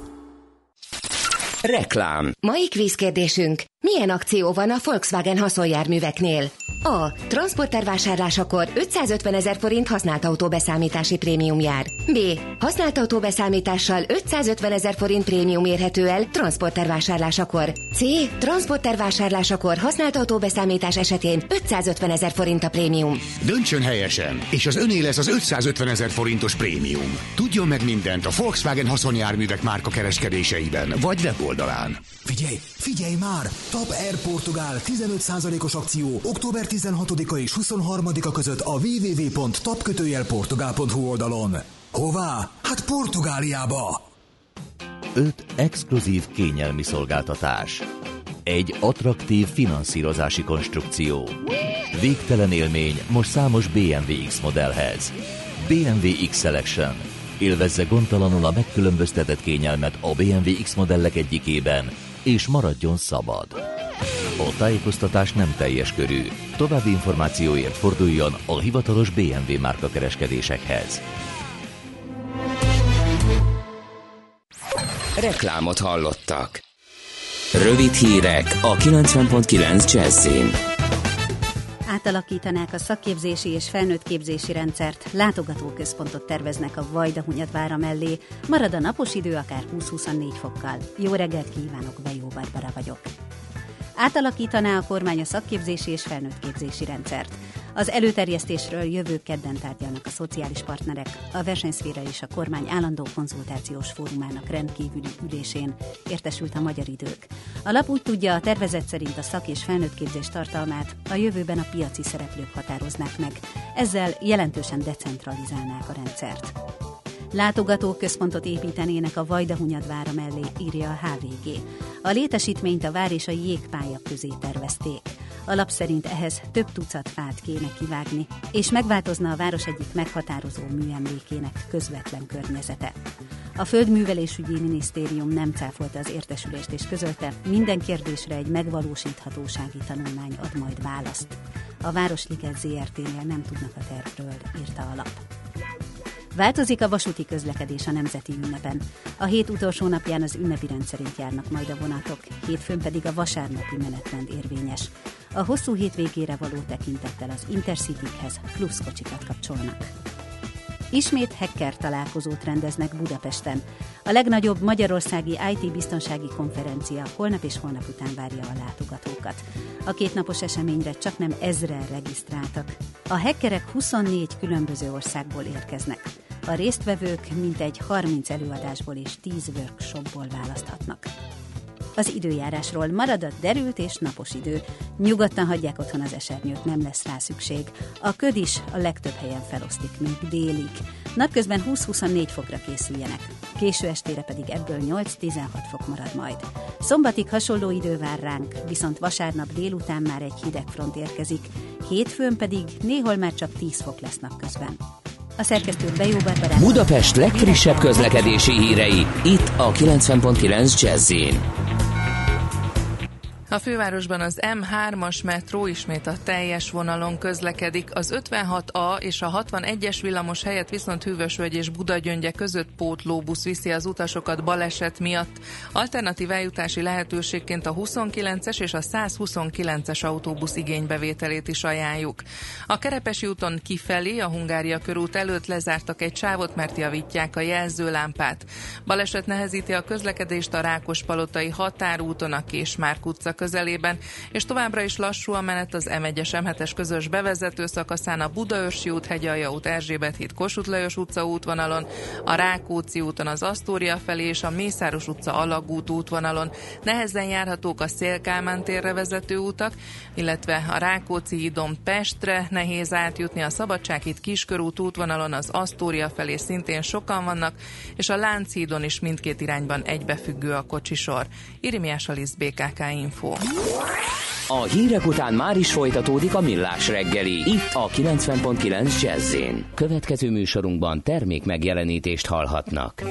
Reklám. 1.63 2.31
Mai 2.39 2.67
kvízkérdésünk. 2.67 3.63
Milyen 3.83 4.09
akció 4.09 4.53
van 4.53 4.69
a 4.69 4.75
Volkswagen 4.83 5.37
haszonjárműveknél? 5.37 6.51
A. 6.83 7.11
Transporter 7.27 7.83
vásárlásakor 7.83 8.67
550 8.73 9.33
ezer 9.33 9.57
forint 9.59 9.87
használt 9.87 10.25
autóbeszámítási 10.25 11.17
prémium 11.17 11.59
jár. 11.59 11.85
B. 12.05 12.17
Használt 12.59 12.97
autóbeszámítással 12.97 14.03
550 14.07 14.71
ezer 14.71 14.93
forint 14.93 15.23
prémium 15.23 15.65
érhető 15.65 16.07
el 16.07 16.27
transporter 16.31 16.87
vásárlásakor. 16.87 17.73
C. 17.93 17.99
Transporter 18.39 18.97
vásárlásakor 18.97 19.77
használt 19.77 20.15
autóbeszámítás 20.15 20.97
esetén 20.97 21.43
550 21.47 22.09
ezer 22.09 22.31
forint 22.31 22.63
a 22.63 22.69
prémium. 22.69 23.19
Döntsön 23.45 23.81
helyesen, 23.81 24.39
és 24.49 24.65
az 24.65 24.75
öné 24.75 24.99
lesz 24.99 25.17
az 25.17 25.27
550 25.27 25.87
ezer 25.87 26.09
forintos 26.09 26.55
prémium. 26.55 27.17
Tudjon 27.35 27.67
meg 27.67 27.83
mindent 27.83 28.25
a 28.25 28.31
Volkswagen 28.37 28.87
haszonjárművek 28.87 29.61
márka 29.61 29.89
kereskedéseiben, 29.89 30.93
vagy 30.99 31.21
weboldalán. 31.23 31.97
Figyelj, 32.23 32.59
figyelj 32.63 33.15
már! 33.15 33.49
Top 33.69 33.89
Air 33.89 34.17
Portugál 34.17 34.81
15%-os 34.85 35.75
akció 35.75 36.21
október 36.23 36.65
16-a 36.69 37.37
és 37.37 37.53
23-a 37.61 38.31
között 38.31 38.59
a 38.59 38.71
www.tapkötőjelportugál.hu 38.71 41.09
oldalon. 41.09 41.57
Hová? 41.91 42.51
Hát 42.63 42.85
Portugáliába! 42.85 44.09
5 45.13 45.45
exkluzív 45.55 46.27
kényelmi 46.27 46.83
szolgáltatás. 46.83 47.81
Egy 48.43 48.75
attraktív 48.79 49.47
finanszírozási 49.47 50.43
konstrukció. 50.43 51.29
Végtelen 52.01 52.51
élmény 52.51 53.01
most 53.09 53.29
számos 53.29 53.67
BMW 53.67 54.27
X 54.27 54.39
modellhez. 54.39 55.13
BMW 55.67 56.27
X 56.29 56.39
Selection. 56.39 56.95
Élvezze 57.37 57.83
gondtalanul 57.83 58.45
a 58.45 58.51
megkülönböztetett 58.51 59.41
kényelmet 59.41 59.97
a 60.01 60.13
BMW 60.13 60.61
X 60.63 60.73
modellek 60.73 61.15
egyikében, 61.15 61.91
és 62.23 62.47
maradjon 62.47 62.97
szabad. 62.97 63.47
A 64.37 64.55
tájékoztatás 64.57 65.33
nem 65.33 65.53
teljes 65.57 65.93
körű. 65.93 66.21
További 66.57 66.89
információért 66.89 67.77
forduljon 67.77 68.33
a 68.45 68.59
hivatalos 68.59 69.09
BMW 69.09 69.59
márka 69.59 69.89
kereskedésekhez. 69.89 71.01
Reklámot 75.19 75.79
hallottak. 75.79 76.61
Rövid 77.53 77.93
hírek 77.93 78.59
a 78.61 78.75
90.9 78.75 79.93
Jazzin. 79.93 80.70
Átalakítanák 81.91 82.73
a 82.73 82.77
szakképzési 82.77 83.49
és 83.49 83.69
felnőttképzési 83.69 84.51
rendszert, 84.51 85.11
látogatóközpontot 85.11 86.25
terveznek 86.25 86.77
a 86.77 86.87
Vajda 86.91 87.21
Hunyadvára 87.21 87.77
mellé, 87.77 88.19
marad 88.47 88.73
a 88.73 88.79
napos 88.79 89.15
idő 89.15 89.35
akár 89.35 89.63
20-24 89.77 90.33
fokkal. 90.39 90.77
Jó 90.97 91.13
reggelt 91.13 91.49
kívánok, 91.49 92.01
Bejó 92.03 92.27
Barbara 92.27 92.71
vagyok. 92.73 92.99
Átalakítaná 93.95 94.77
a 94.77 94.83
kormány 94.87 95.19
a 95.19 95.25
szakképzési 95.25 95.91
és 95.91 96.01
felnőttképzési 96.01 96.85
rendszert. 96.85 97.33
Az 97.73 97.89
előterjesztésről 97.89 98.81
jövő 98.81 99.21
kedden 99.23 99.53
tárgyalnak 99.53 100.05
a 100.05 100.09
szociális 100.09 100.63
partnerek, 100.63 101.07
a 101.33 101.43
versenyszféra 101.43 102.01
és 102.01 102.21
a 102.21 102.27
kormány 102.35 102.69
állandó 102.69 103.05
konzultációs 103.15 103.91
fórumának 103.91 104.49
rendkívüli 104.49 105.09
ülésén 105.23 105.75
értesült 106.09 106.55
a 106.55 106.61
magyar 106.61 106.89
idők. 106.89 107.27
A 107.63 107.71
lap 107.71 107.89
úgy 107.89 108.01
tudja, 108.01 108.33
a 108.33 108.39
tervezet 108.39 108.87
szerint 108.87 109.17
a 109.17 109.21
szak- 109.21 109.47
és 109.47 109.63
felnőttképzés 109.63 110.29
tartalmát 110.29 110.95
a 111.09 111.13
jövőben 111.13 111.59
a 111.59 111.67
piaci 111.71 112.03
szereplők 112.03 112.53
határoznák 112.53 113.17
meg, 113.17 113.39
ezzel 113.75 114.09
jelentősen 114.21 114.79
decentralizálnák 114.79 115.89
a 115.89 115.93
rendszert. 115.93 116.51
Látogatóközpontot 117.31 118.45
építenének 118.45 119.17
a 119.17 119.25
Vajdahunyadvára 119.25 120.11
mellé, 120.11 120.41
írja 120.59 120.89
a 120.89 121.07
HVG. 121.07 121.59
A 122.01 122.09
létesítményt 122.09 122.83
a 122.83 122.91
vár 122.91 123.11
és 123.11 123.27
a 123.27 123.31
jégpálya 123.31 123.99
közé 124.03 124.29
tervezték. 124.39 125.01
A 125.45 125.53
lap 125.53 125.69
szerint 125.69 126.05
ehhez 126.05 126.41
több 126.51 126.71
tucat 126.71 127.09
fát 127.09 127.39
kéne 127.41 127.67
kivágni, 127.79 128.27
és 128.51 128.71
megváltozna 128.71 129.31
a 129.31 129.35
város 129.35 129.65
egyik 129.67 129.93
meghatározó 129.93 130.61
műemlékének 130.71 131.65
közvetlen 131.69 132.25
környezete. 132.25 132.93
A 133.55 133.65
Földművelésügyi 133.65 134.59
Minisztérium 134.59 135.29
nem 135.29 135.51
cáfolta 135.51 135.99
az 135.99 136.09
értesülést 136.09 136.71
és 136.71 136.87
közölte, 136.87 137.33
minden 137.47 137.79
kérdésre 137.79 138.35
egy 138.35 138.47
megvalósíthatósági 138.47 139.79
tanulmány 139.87 140.37
ad 140.41 140.59
majd 140.59 140.83
választ. 140.83 141.27
A 141.81 141.91
Városliget 141.91 142.59
ZRT-nél 142.59 143.23
nem 143.23 143.41
tudnak 143.41 143.71
a 143.75 143.85
tervről, 143.87 144.35
írta 144.59 144.81
a 144.81 144.95
lap. 144.95 145.11
Változik 146.35 146.81
a 146.81 146.89
vasúti 146.89 147.25
közlekedés 147.25 147.87
a 147.87 147.91
nemzeti 147.91 148.33
ünnepen. 148.43 148.81
A 149.17 149.25
hét 149.25 149.49
utolsó 149.49 149.87
napján 149.87 150.21
az 150.21 150.35
ünnepi 150.35 150.67
rendszerint 150.67 151.17
járnak 151.17 151.51
majd 151.51 151.69
a 151.69 151.77
vonatok, 151.79 152.19
hétfőn 152.45 152.79
pedig 152.79 153.05
a 153.05 153.13
vasárnapi 153.13 153.77
menetrend 153.77 154.29
érvényes. 154.29 154.89
A 155.33 155.43
hosszú 155.43 155.75
hétvégére 155.75 156.35
való 156.35 156.57
tekintettel 156.67 157.29
az 157.29 157.45
Intercity-hez 157.49 158.39
plusz 158.57 158.81
kocsikat 158.83 159.25
kapcsolnak. 159.25 159.87
Ismét 160.91 161.33
hacker 161.33 161.77
találkozót 161.77 162.43
rendeznek 162.43 162.95
Budapesten. 162.95 163.61
A 164.03 164.11
legnagyobb 164.11 164.61
magyarországi 164.61 165.37
IT 165.51 165.71
biztonsági 165.71 166.27
konferencia 166.35 167.03
holnap 167.15 167.43
és 167.43 167.57
holnap 167.57 167.83
után 167.87 168.15
várja 168.15 168.41
a 168.41 168.57
látogatókat. 168.65 169.35
A 169.85 169.93
kétnapos 169.93 170.41
eseményre 170.41 170.91
csak 170.91 171.17
nem 171.17 171.35
ezren 171.41 171.87
regisztráltak. 171.91 172.75
A 173.09 173.19
hackerek 173.19 173.69
24 173.71 174.37
különböző 174.39 174.91
országból 174.91 175.43
érkeznek. 175.43 176.20
A 176.47 176.53
résztvevők 176.53 177.27
mintegy 177.41 177.77
30 177.77 178.29
előadásból 178.29 178.95
és 178.95 179.19
10 179.21 179.51
workshopból 179.55 180.27
választhatnak. 180.31 181.05
Az 181.95 182.13
időjárásról 182.15 182.87
marad 182.87 183.23
a 183.23 183.27
derült 183.41 183.79
és 183.79 183.95
napos 183.95 184.33
idő. 184.33 184.61
Nyugodtan 184.97 185.45
hagyják 185.45 185.79
otthon 185.79 186.01
az 186.01 186.13
esernyőt, 186.13 186.65
nem 186.65 186.81
lesz 186.81 187.05
rá 187.05 187.17
szükség. 187.17 187.71
A 188.01 188.15
köd 188.15 188.35
is 188.35 188.59
a 188.71 188.77
legtöbb 188.77 189.15
helyen 189.15 189.43
felosztik, 189.49 189.99
még 189.99 190.29
délig. 190.29 190.71
Napközben 191.15 191.63
20-24 191.67 192.27
fokra 192.27 192.57
készüljenek. 192.65 193.27
Késő 193.57 193.87
estére 193.87 194.21
pedig 194.21 194.49
ebből 194.49 194.77
8-16 194.81 195.33
fok 195.69 195.87
marad 195.87 196.15
majd. 196.15 196.37
Szombatig 196.79 197.29
hasonló 197.29 197.69
idő 197.69 197.97
vár 197.97 198.19
ránk, 198.19 198.55
viszont 198.67 198.99
vasárnap 198.99 199.53
délután 199.53 200.01
már 200.01 200.21
egy 200.21 200.41
hideg 200.43 200.67
front 200.67 200.95
érkezik, 200.95 201.45
hétfőn 201.89 202.37
pedig 202.37 202.63
néhol 202.81 203.15
már 203.15 203.33
csak 203.33 203.51
10 203.53 203.81
fok 203.81 203.99
lesz 203.99 204.19
napközben. 204.19 205.00
A 205.37 205.43
szerkesztő 205.43 205.87
Bejó 205.97 206.17
Barbarát. 206.23 206.59
Budapest 206.59 207.15
legfrissebb 207.15 207.77
közlekedési 207.77 208.51
hírei, 208.51 209.05
itt 209.23 209.51
a 209.57 209.71
90.9 209.71 210.81
jazz 210.81 211.11
a 213.51 213.59
fővárosban 213.59 214.21
az 214.21 214.39
M3-as 214.41 215.23
metró 215.23 215.67
ismét 215.67 216.07
a 216.07 216.13
teljes 216.23 216.71
vonalon 216.71 217.17
közlekedik. 217.17 217.89
Az 217.95 218.13
56A 218.15 218.99
és 218.99 219.21
a 219.21 219.43
61-es 219.45 219.97
villamos 220.01 220.43
helyett 220.43 220.69
viszont 220.69 221.03
Hűvösvölgy 221.03 221.53
és 221.53 221.69
Budagyöngye 221.69 222.31
között 222.31 222.67
pótlóbusz 222.77 223.43
viszi 223.43 223.71
az 223.71 223.85
utasokat 223.85 224.43
baleset 224.43 224.99
miatt. 224.99 225.39
Alternatív 225.71 226.31
eljutási 226.31 226.81
lehetőségként 226.81 227.65
a 227.65 227.73
29-es 227.73 228.61
és 228.61 228.73
a 228.73 228.81
129-es 228.81 230.05
autóbusz 230.05 230.55
igénybevételét 230.55 231.47
is 231.47 231.63
ajánljuk. 231.63 232.21
A 232.67 232.77
Kerepesi 232.77 233.27
úton 233.27 233.59
kifelé 233.63 234.19
a 234.19 234.27
Hungária 234.27 234.77
körút 234.77 235.15
előtt 235.15 235.45
lezártak 235.45 236.01
egy 236.01 236.15
sávot, 236.15 236.55
mert 236.55 236.77
javítják 236.77 237.35
a 237.35 237.41
jelzőlámpát. 237.41 238.45
Baleset 238.85 239.25
nehezíti 239.25 239.73
a 239.73 239.83
közlekedést 239.83 240.53
a 240.53 240.61
Rákospalotai 240.61 241.49
határúton, 241.49 242.33
a 242.33 242.45
Késmárk 242.45 243.05
utca 243.05 243.39
közelében, 243.41 243.97
és 244.31 244.45
továbbra 244.45 244.81
is 244.81 244.97
lassú 244.97 245.33
a 245.33 245.41
menet 245.41 245.73
az 245.73 245.89
M1-es 245.89 246.29
M7-es 246.31 246.71
közös 246.75 247.07
bevezető 247.07 247.65
szakaszán 247.65 248.21
a 248.21 248.27
Budaörsi 248.27 248.89
út, 248.89 249.05
Hegyalja 249.05 249.51
út, 249.51 249.65
Erzsébet 249.65 250.15
híd, 250.15 250.33
Kossuth 250.33 250.69
Lajos 250.69 250.97
utca 250.97 251.25
útvonalon, 251.25 251.85
a 252.25 252.33
Rákóczi 252.33 253.01
úton 253.01 253.27
az 253.27 253.43
Asztória 253.43 253.97
felé 253.97 254.23
és 254.27 254.43
a 254.43 254.49
Mészáros 254.49 255.07
utca 255.07 255.33
alagút 255.33 255.89
útvonalon. 255.89 256.51
Nehezen 256.83 257.23
járhatók 257.23 257.81
a 257.81 257.87
Szélkálmán 257.87 258.63
térre 258.63 258.93
vezető 258.93 259.37
utak, 259.37 259.73
illetve 260.13 260.65
a 260.69 260.77
Rákóczi 260.77 261.37
hídon 261.37 261.77
Pestre 261.83 262.47
nehéz 262.49 262.93
átjutni, 262.93 263.41
a 263.41 263.49
Szabadsághíd 263.49 264.19
Kiskörút 264.19 264.79
útvonalon 264.79 265.33
az 265.33 265.49
Asztória 265.49 266.09
felé 266.09 266.37
szintén 266.37 266.81
sokan 266.81 267.25
vannak, 267.25 267.53
és 267.95 268.09
a 268.09 268.15
Lánchídon 268.15 268.83
is 268.83 268.99
mindkét 268.99 269.41
irányban 269.41 269.83
egybefüggő 269.83 270.53
a 270.53 270.61
kocsisor. 270.61 271.27
Irimiás 271.59 272.09
Alisz 272.09 272.33
BKK 272.33 272.79
Info. 272.91 273.30
A 274.47 274.63
hírek 274.63 275.05
után 275.05 275.33
már 275.33 275.57
is 275.57 275.73
folytatódik 275.73 276.35
a 276.35 276.41
millás 276.41 276.87
reggeli. 276.87 277.49
Itt 277.49 277.73
a 277.73 277.87
90.9 277.87 279.01
jazz 279.01 279.35
Következő 279.73 280.29
műsorunkban 280.29 281.03
termék 281.03 281.45
megjelenítést 281.45 282.27
hallhatnak. 282.27 283.03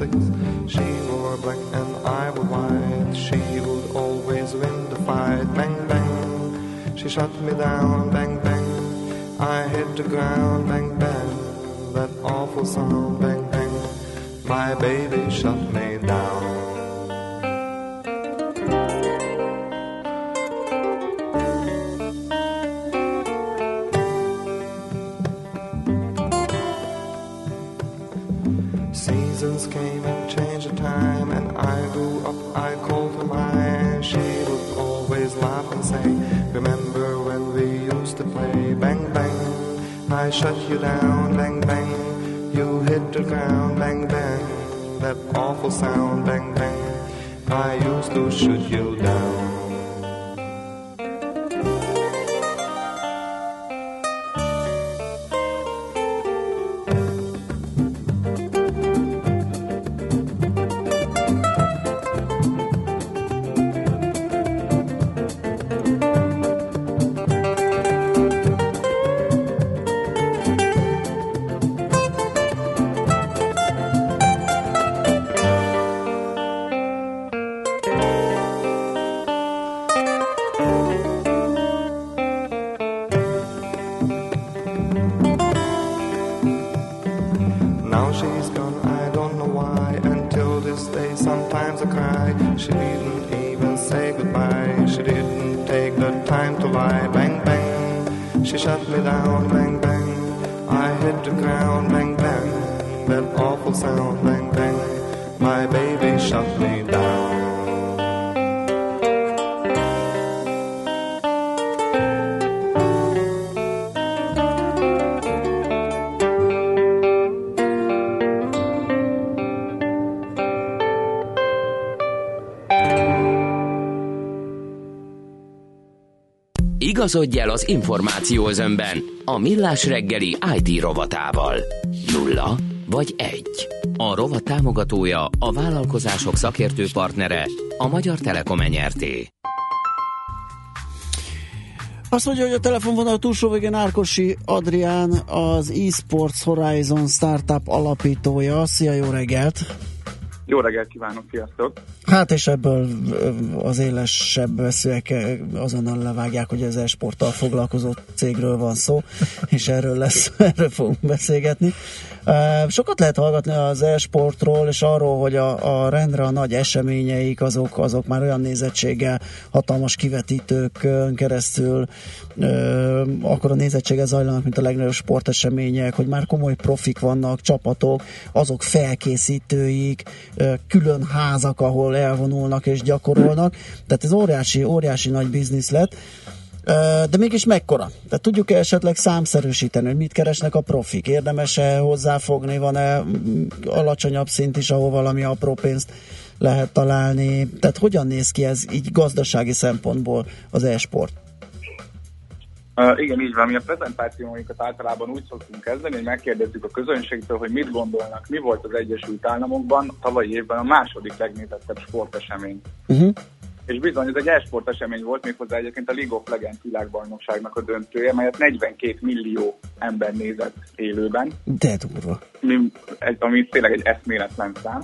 sticks. 0.00 0.72
She 0.72 0.86
wore 1.08 1.36
black 1.36 1.58
and 1.72 1.96
I 2.06 2.30
wore 2.30 2.44
white. 2.44 3.14
She 3.14 3.60
would 3.60 3.90
always 3.94 4.54
win 4.54 4.88
the 4.88 4.96
fight. 5.06 5.44
Bang, 5.54 5.76
bang. 5.88 6.96
She 6.96 7.08
shut 7.08 7.32
me 7.42 7.52
down. 7.52 8.10
Bang, 8.10 8.38
bang. 8.40 9.40
I 9.40 9.68
hit 9.68 9.96
the 9.96 10.04
ground. 10.04 10.68
Bang, 10.68 10.98
bang. 10.98 11.92
That 11.92 12.10
awful 12.22 12.64
sound. 12.64 13.20
Bang, 13.20 13.50
bang. 13.50 13.74
My 14.44 14.74
baby 14.74 15.30
shut 15.30 15.60
me 15.72 15.98
down. 15.98 16.59
Seasons 28.92 29.66
came 29.66 30.04
and 30.04 30.30
changed 30.30 30.70
the 30.70 30.76
time, 30.76 31.30
and 31.30 31.56
I 31.56 31.92
grew 31.92 32.26
up. 32.26 32.56
I 32.56 32.74
called 32.86 33.14
her 33.16 33.24
mine. 33.24 34.02
She 34.02 34.18
would 34.18 34.76
always 34.76 35.36
laugh 35.36 35.70
and 35.72 35.84
say, 35.84 36.06
"Remember." 36.52 37.20
When 37.30 37.54
we 37.54 37.66
used 37.96 38.16
to 38.16 38.24
play? 38.24 38.74
Bang, 38.74 39.12
bang, 39.12 39.38
I 40.10 40.30
shut 40.30 40.56
you 40.68 40.78
down, 40.78 41.36
bang 41.36 41.60
bang. 41.60 42.52
You 42.52 42.80
hit 42.80 43.12
the 43.12 43.22
ground, 43.22 43.78
bang 43.78 44.08
bang. 44.08 44.98
That 44.98 45.16
awful 45.36 45.70
sound, 45.70 46.26
bang 46.26 46.52
bang. 46.54 46.80
I 47.48 47.74
used 47.76 48.12
to 48.12 48.30
shoot 48.30 48.68
you 48.68 48.96
down. 48.96 49.59
Igazodj 127.00 127.38
el 127.38 127.50
az 127.50 127.68
információ 127.68 128.48
özönben 128.48 129.02
a 129.24 129.38
Millás 129.38 129.86
reggeli 129.86 130.36
IT 130.56 130.80
rovatával. 130.80 131.56
Nulla 132.12 132.56
vagy 132.86 133.14
egy. 133.16 133.68
A 133.96 134.14
rovat 134.14 134.42
támogatója, 134.42 135.28
a 135.38 135.52
vállalkozások 135.52 136.36
szakértő 136.36 136.86
partnere, 136.92 137.46
a 137.78 137.88
Magyar 137.88 138.18
Telekom 138.18 138.60
enyerté. 138.60 139.26
Azt 142.08 142.26
mondja, 142.26 142.44
hogy 142.44 142.54
a 142.54 142.60
telefonvonal 142.60 143.18
túlsó 143.18 143.50
végén 143.50 143.74
Árkosi 143.74 144.36
Adrián, 144.44 145.10
az 145.26 145.70
eSports 145.70 146.42
Horizon 146.42 147.06
Startup 147.06 147.68
alapítója. 147.68 148.66
Szia, 148.66 148.92
jó 148.92 149.10
reggelt! 149.10 149.58
Jó 150.46 150.60
reggelt 150.60 150.88
kívánok, 150.88 151.24
sziasztok! 151.30 151.72
Hát 152.10 152.30
és 152.30 152.46
ebből 152.46 152.88
az 153.62 153.78
élesebb 153.78 154.56
veszőek 154.56 155.14
azonnal 155.54 155.98
levágják, 155.98 156.48
hogy 156.48 156.62
ez 156.62 156.76
esporttal 156.76 157.30
foglalkozó 157.30 157.94
cégről 158.14 158.56
van 158.56 158.74
szó, 158.74 159.02
és 159.46 159.68
erről 159.68 159.96
lesz, 159.96 160.32
erről 160.38 160.70
fogunk 160.70 160.98
beszélgetni. 161.00 161.74
Sokat 162.68 163.00
lehet 163.00 163.16
hallgatni 163.16 163.52
az 163.52 163.82
e-sportról, 163.82 164.68
és 164.68 164.82
arról, 164.82 165.20
hogy 165.20 165.36
a, 165.36 165.84
a 165.84 165.88
rendre 165.88 166.22
a 166.22 166.30
nagy 166.30 166.54
eseményeik, 166.54 167.40
azok, 167.40 167.78
azok 167.78 168.06
már 168.06 168.22
olyan 168.22 168.40
nézettséggel, 168.40 169.20
hatalmas 169.50 169.96
kivetítők 169.96 170.86
keresztül, 171.14 171.86
akkor 173.22 173.50
a 173.50 173.54
nézettséggel 173.54 174.06
zajlanak, 174.06 174.42
mint 174.42 174.58
a 174.58 174.62
legnagyobb 174.62 174.92
sportesemények, 174.92 175.94
hogy 175.94 176.06
már 176.06 176.26
komoly 176.26 176.54
profik 176.54 176.98
vannak, 176.98 177.40
csapatok, 177.40 178.02
azok 178.32 178.62
felkészítőik, 178.62 180.02
külön 180.68 181.04
házak, 181.04 181.60
ahol 181.60 181.96
elvonulnak 182.00 182.66
és 182.66 182.82
gyakorolnak. 182.82 183.56
Tehát 183.86 184.04
ez 184.04 184.12
óriási, 184.12 184.64
óriási 184.64 185.10
nagy 185.10 185.26
biznisz 185.26 185.70
lett. 185.70 185.94
De 187.10 187.16
mégis 187.18 187.44
mekkora? 187.44 187.90
Tehát 188.08 188.22
tudjuk-e 188.22 188.56
esetleg 188.58 188.96
számszerűsíteni, 188.96 189.86
hogy 189.86 189.96
mit 189.96 190.12
keresnek 190.12 190.54
a 190.54 190.60
profik? 190.60 191.06
Érdemes-e 191.06 191.78
hozzáfogni? 191.78 192.58
Van-e 192.58 193.02
alacsonyabb 193.66 194.28
szint 194.28 194.56
is, 194.56 194.70
ahol 194.70 194.90
valami 194.90 195.22
apró 195.22 195.54
pénzt 195.54 195.92
lehet 196.38 196.72
találni? 196.72 197.48
Tehát 197.48 197.78
hogyan 197.78 198.06
néz 198.06 198.30
ki 198.30 198.44
ez 198.44 198.62
így 198.72 198.92
gazdasági 198.92 199.52
szempontból 199.52 200.26
az 200.50 200.64
e-sport? 200.64 201.12
Uh, 202.76 203.02
igen, 203.02 203.20
így 203.20 203.34
van. 203.34 203.48
Mi 203.48 203.54
a 203.54 203.60
prezentációinkat 203.66 204.62
általában 204.62 205.10
úgy 205.10 205.24
szoktunk 205.28 205.62
kezdeni, 205.62 205.94
hogy 205.94 206.04
megkérdezzük 206.04 206.64
a 206.64 206.68
közönségtől, 206.68 207.38
hogy 207.38 207.50
mit 207.50 207.70
gondolnak, 207.70 208.26
mi 208.28 208.38
volt 208.38 208.64
az 208.64 208.74
Egyesült 208.74 209.26
Államokban 209.26 209.90
tavalyi 210.00 210.32
évben 210.32 210.58
a 210.58 210.62
második 210.62 211.16
legnézettebb 211.16 211.78
sportesemény. 211.78 212.60
Uh-huh 212.86 213.12
és 213.70 213.78
bizony 213.78 214.08
ez 214.08 214.14
egy 214.14 214.28
e-sport 214.28 214.68
esemény 214.68 215.02
volt, 215.02 215.24
méghozzá 215.24 215.56
egyébként 215.56 215.90
a 215.90 215.92
League 215.92 216.16
of 216.16 216.28
Legends 216.28 216.58
világbajnokságnak 216.62 217.56
a 217.56 217.62
döntője, 217.62 218.12
melyet 218.12 218.38
42 218.38 218.96
millió 219.00 219.58
ember 219.78 220.14
nézett 220.14 220.56
élőben. 220.74 221.32
De 221.44 221.76
durva. 221.76 222.20
Ami 223.18 223.48
tényleg 223.48 223.72
egy 223.72 223.82
eszméletlen 223.84 224.52
szám. 224.62 224.80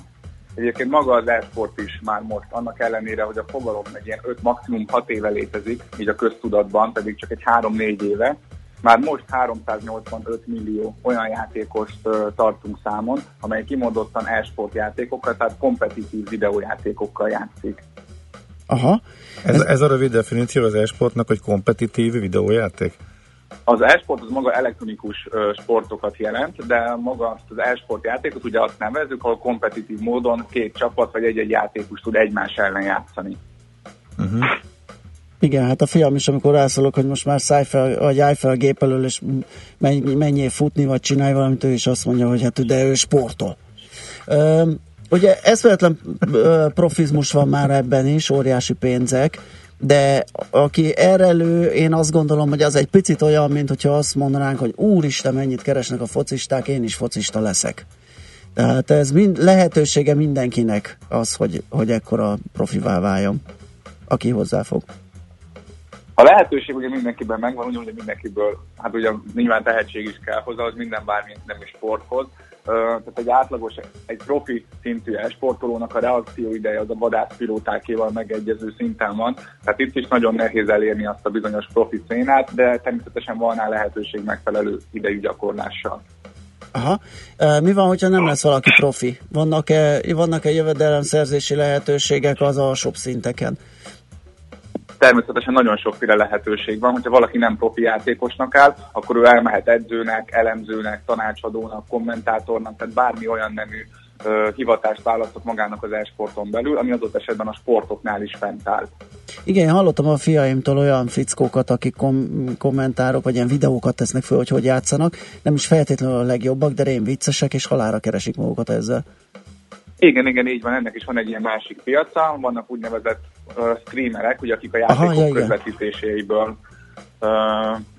Egyébként 0.57 0.91
maga 0.91 1.15
az 1.15 1.29
e-sport 1.29 1.81
is 1.81 2.01
már 2.05 2.21
most, 2.21 2.47
annak 2.51 2.81
ellenére, 2.81 3.23
hogy 3.23 3.39
a 3.39 3.45
fogalom 3.49 3.83
egy 3.93 4.07
ilyen 4.07 4.21
5, 4.23 4.43
maximum 4.43 4.85
6 4.89 5.11
éve 5.11 5.29
létezik, 5.29 5.83
így 5.99 6.09
a 6.09 6.15
köztudatban, 6.15 6.93
pedig 6.93 7.17
csak 7.17 7.31
egy 7.31 7.43
3-4 7.45 8.03
éve, 8.03 8.37
Már 8.83 8.99
most 8.99 9.25
385 9.31 10.47
millió 10.47 10.97
olyan 11.03 11.29
játékost 11.29 11.99
tartunk 12.37 12.79
számon, 12.85 13.19
amely 13.41 13.65
kimondottan 13.65 14.27
e-sport 14.27 14.75
játékokkal, 14.75 15.37
tehát 15.37 15.57
kompetitív 15.59 16.29
videójátékokkal 16.29 17.29
játszik. 17.29 17.83
Aha. 18.67 19.01
Ez, 19.45 19.61
ez 19.61 19.81
a 19.81 19.87
rövid 19.87 20.13
definíció 20.13 20.65
az 20.65 20.75
e-sportnak, 20.75 21.27
hogy 21.27 21.41
kompetitív 21.41 22.13
videójáték? 22.13 22.97
Az 23.65 23.83
e-sport 23.83 24.23
az 24.23 24.31
maga 24.31 24.53
elektronikus 24.53 25.29
sportokat 25.61 26.17
jelent, 26.17 26.67
de 26.67 26.97
maga 27.01 27.29
azt 27.29 27.45
az 27.49 27.59
e-sport 27.59 28.05
játékot 28.05 28.45
ugye 28.45 28.63
azt 28.63 28.79
nevezzük, 28.79 29.23
ahol 29.23 29.39
kompetitív 29.39 29.99
módon 29.99 30.47
két 30.51 30.77
csapat 30.77 31.13
vagy 31.13 31.25
egy-egy 31.25 31.51
játékos 31.51 32.01
tud 32.01 32.15
egymás 32.15 32.55
ellen 32.55 32.83
játszani. 32.83 33.37
Uh-huh. 34.19 34.45
Igen, 35.41 35.67
hát 35.67 35.81
a 35.81 35.87
fiam 35.87 36.15
is, 36.15 36.29
amikor 36.29 36.53
rászólok, 36.53 36.95
hogy 36.95 37.07
most 37.07 37.25
már 37.25 37.41
szállj 37.41 37.65
fel, 37.65 37.99
vagy 37.99 38.21
állj 38.21 38.35
fel 38.35 38.51
a 38.51 38.57
gép 38.57 38.83
elől, 38.83 39.05
és 39.05 39.21
menj, 39.79 40.15
menjél 40.15 40.51
futni, 40.51 40.85
vagy 40.85 41.01
csinálj 41.01 41.33
valamit, 41.33 41.65
ő 41.65 41.73
is 41.73 41.87
azt 41.87 42.05
mondja, 42.05 42.29
hogy 42.29 42.43
hát 42.43 42.67
de 42.67 42.85
ő 42.85 42.95
sportol. 42.95 43.57
Ö, 44.27 44.71
ugye 45.11 45.37
eszméletlen 45.43 45.99
profizmus 46.75 47.33
van 47.33 47.49
már 47.49 47.71
ebben 47.71 48.07
is, 48.07 48.31
óriási 48.31 48.73
pénzek, 48.73 49.39
de 49.79 50.25
aki 50.51 50.97
erre 50.97 51.31
lő, 51.33 51.65
én 51.65 51.95
azt 51.95 52.13
gondolom, 52.13 52.49
hogy 52.49 52.63
az 52.63 52.75
egy 52.75 52.87
picit 52.87 53.23
olyan, 53.23 53.51
mint 53.51 53.69
hogyha 53.69 53.97
azt 53.97 54.15
mondanánk, 54.15 54.59
hogy 54.59 54.73
úristen, 54.77 55.35
mennyit 55.35 55.63
keresnek 55.63 56.01
a 56.01 56.07
focisták, 56.07 56.69
én 56.69 56.83
is 56.83 56.95
focista 56.95 57.41
leszek. 57.41 57.87
Tehát 58.55 58.91
ez 58.91 59.11
mind, 59.11 59.43
lehetősége 59.43 60.15
mindenkinek 60.15 60.99
az, 61.09 61.35
hogy, 61.35 61.63
hogy 61.69 61.91
ekkora 61.91 62.37
profivá 62.53 63.01
váljon, 63.01 63.43
aki 64.09 64.31
hozzáfog. 64.31 64.83
A 66.15 66.23
lehetőség 66.23 66.75
ugye 66.75 66.89
mindenkiben 66.89 67.39
megvan, 67.39 67.67
ugyanúgy 67.67 67.95
mindenkiből, 67.97 68.59
hát 68.77 68.95
ugye 68.95 69.11
nyilván 69.35 69.63
tehetség 69.63 70.05
is 70.05 70.21
kell 70.25 70.41
hozzá, 70.41 70.63
az 70.63 70.75
minden 70.77 71.03
bármi 71.05 71.33
nem 71.47 71.57
is 71.63 71.69
sporthoz. 71.69 72.27
Tehát 72.67 73.19
egy 73.19 73.29
átlagos, 73.29 73.75
egy 74.07 74.21
profi 74.27 74.67
szintű 74.83 75.13
sportolónak 75.29 75.95
a 75.95 76.01
reakció 76.01 76.55
ideje 76.55 76.81
az 76.81 76.91
a 76.91 76.95
vadászpilótákéval 76.95 78.11
megegyező 78.11 78.75
szinten 78.77 79.17
van, 79.17 79.35
tehát 79.65 79.81
itt 79.81 79.97
is 79.97 80.07
nagyon 80.09 80.35
nehéz 80.35 80.69
elérni 80.69 81.07
azt 81.07 81.27
a 81.27 81.31
bizonyos 81.31 81.67
profi 81.73 82.03
szénát, 82.09 82.55
de 82.55 82.79
természetesen 82.79 83.37
van 83.37 83.57
rá 83.57 83.69
lehetőség 83.69 84.25
megfelelő 84.25 84.79
idejű 84.91 85.21
gyakorlással. 85.21 86.03
Aha. 86.73 87.01
Mi 87.63 87.73
van, 87.73 87.87
hogyha 87.87 88.09
nem 88.09 88.27
lesz 88.27 88.43
valaki 88.43 88.71
profi? 88.77 89.19
Vannak-e, 89.33 90.01
vannak-e 90.15 90.51
jövedelemszerzési 90.51 91.55
lehetőségek 91.55 92.41
az 92.41 92.59
alsóbb 92.59 92.95
szinteken? 92.95 93.59
Természetesen 94.99 95.53
nagyon 95.53 95.77
sokféle 95.77 96.15
lehetőség 96.15 96.81
van, 96.81 96.93
hogyha 96.93 97.11
valaki 97.11 97.39
nem 97.39 97.57
profi 97.57 97.83
játékosnak 97.83 98.55
áll, 98.55 98.75
akkor 98.93 99.17
ő 99.17 99.25
elmehet 99.25 99.69
edzőnek, 99.69 100.33
elemzőnek, 100.33 101.03
tanácsadónak, 101.07 101.89
kommentátornak, 101.89 102.77
tehát 102.77 102.95
bármi 102.95 103.29
olyan 103.29 103.53
nemű 103.53 103.87
hivatást 104.55 105.03
választott 105.03 105.45
magának 105.45 105.83
az 105.83 105.93
e-sporton 105.93 106.51
belül, 106.51 106.77
ami 106.79 106.93
adott 106.93 107.15
esetben 107.15 107.47
a 107.47 107.53
sportoknál 107.53 108.23
is 108.23 108.35
fent 108.39 108.69
áll. 108.69 108.87
Igen, 109.45 109.71
hallottam 109.71 110.07
a 110.07 110.17
fiaimtól 110.17 110.79
olyan 110.79 111.07
fickókat, 111.07 111.71
akik 111.71 111.97
kom- 111.97 112.59
kommentárok, 112.59 113.25
vagy 113.25 113.35
ilyen 113.35 113.47
videókat 113.47 113.97
tesznek 113.97 114.23
föl, 114.23 114.37
hogy 114.37 114.49
hogy 114.49 114.65
játszanak. 114.65 115.17
Nem 115.43 115.55
is 115.55 115.67
feltétlenül 115.67 116.17
a 116.17 116.23
legjobbak, 116.23 116.73
de 116.73 116.83
rém 116.83 117.05
viccesek, 117.05 117.55
és 117.55 117.67
halára 117.67 117.99
keresik 117.99 118.37
magukat 118.37 118.71
ezzel. 118.71 119.05
Igen, 119.99 120.27
igen, 120.27 120.47
így 120.47 120.63
van, 120.63 120.75
ennek 120.75 120.95
is 120.95 121.05
van 121.05 121.19
egy 121.19 121.29
ilyen 121.29 121.43
másik 121.43 121.81
piaca, 121.83 122.37
vannak 122.41 122.71
úgynevezett 122.71 123.25
uh, 123.57 123.79
streamerek, 123.87 124.43
ugye, 124.43 124.55
akik 124.55 124.75
a 124.75 124.79
játékok 124.79 125.07
Aha, 125.07 125.33
közvetítéseiből 125.33 126.57
uh, 127.21 127.29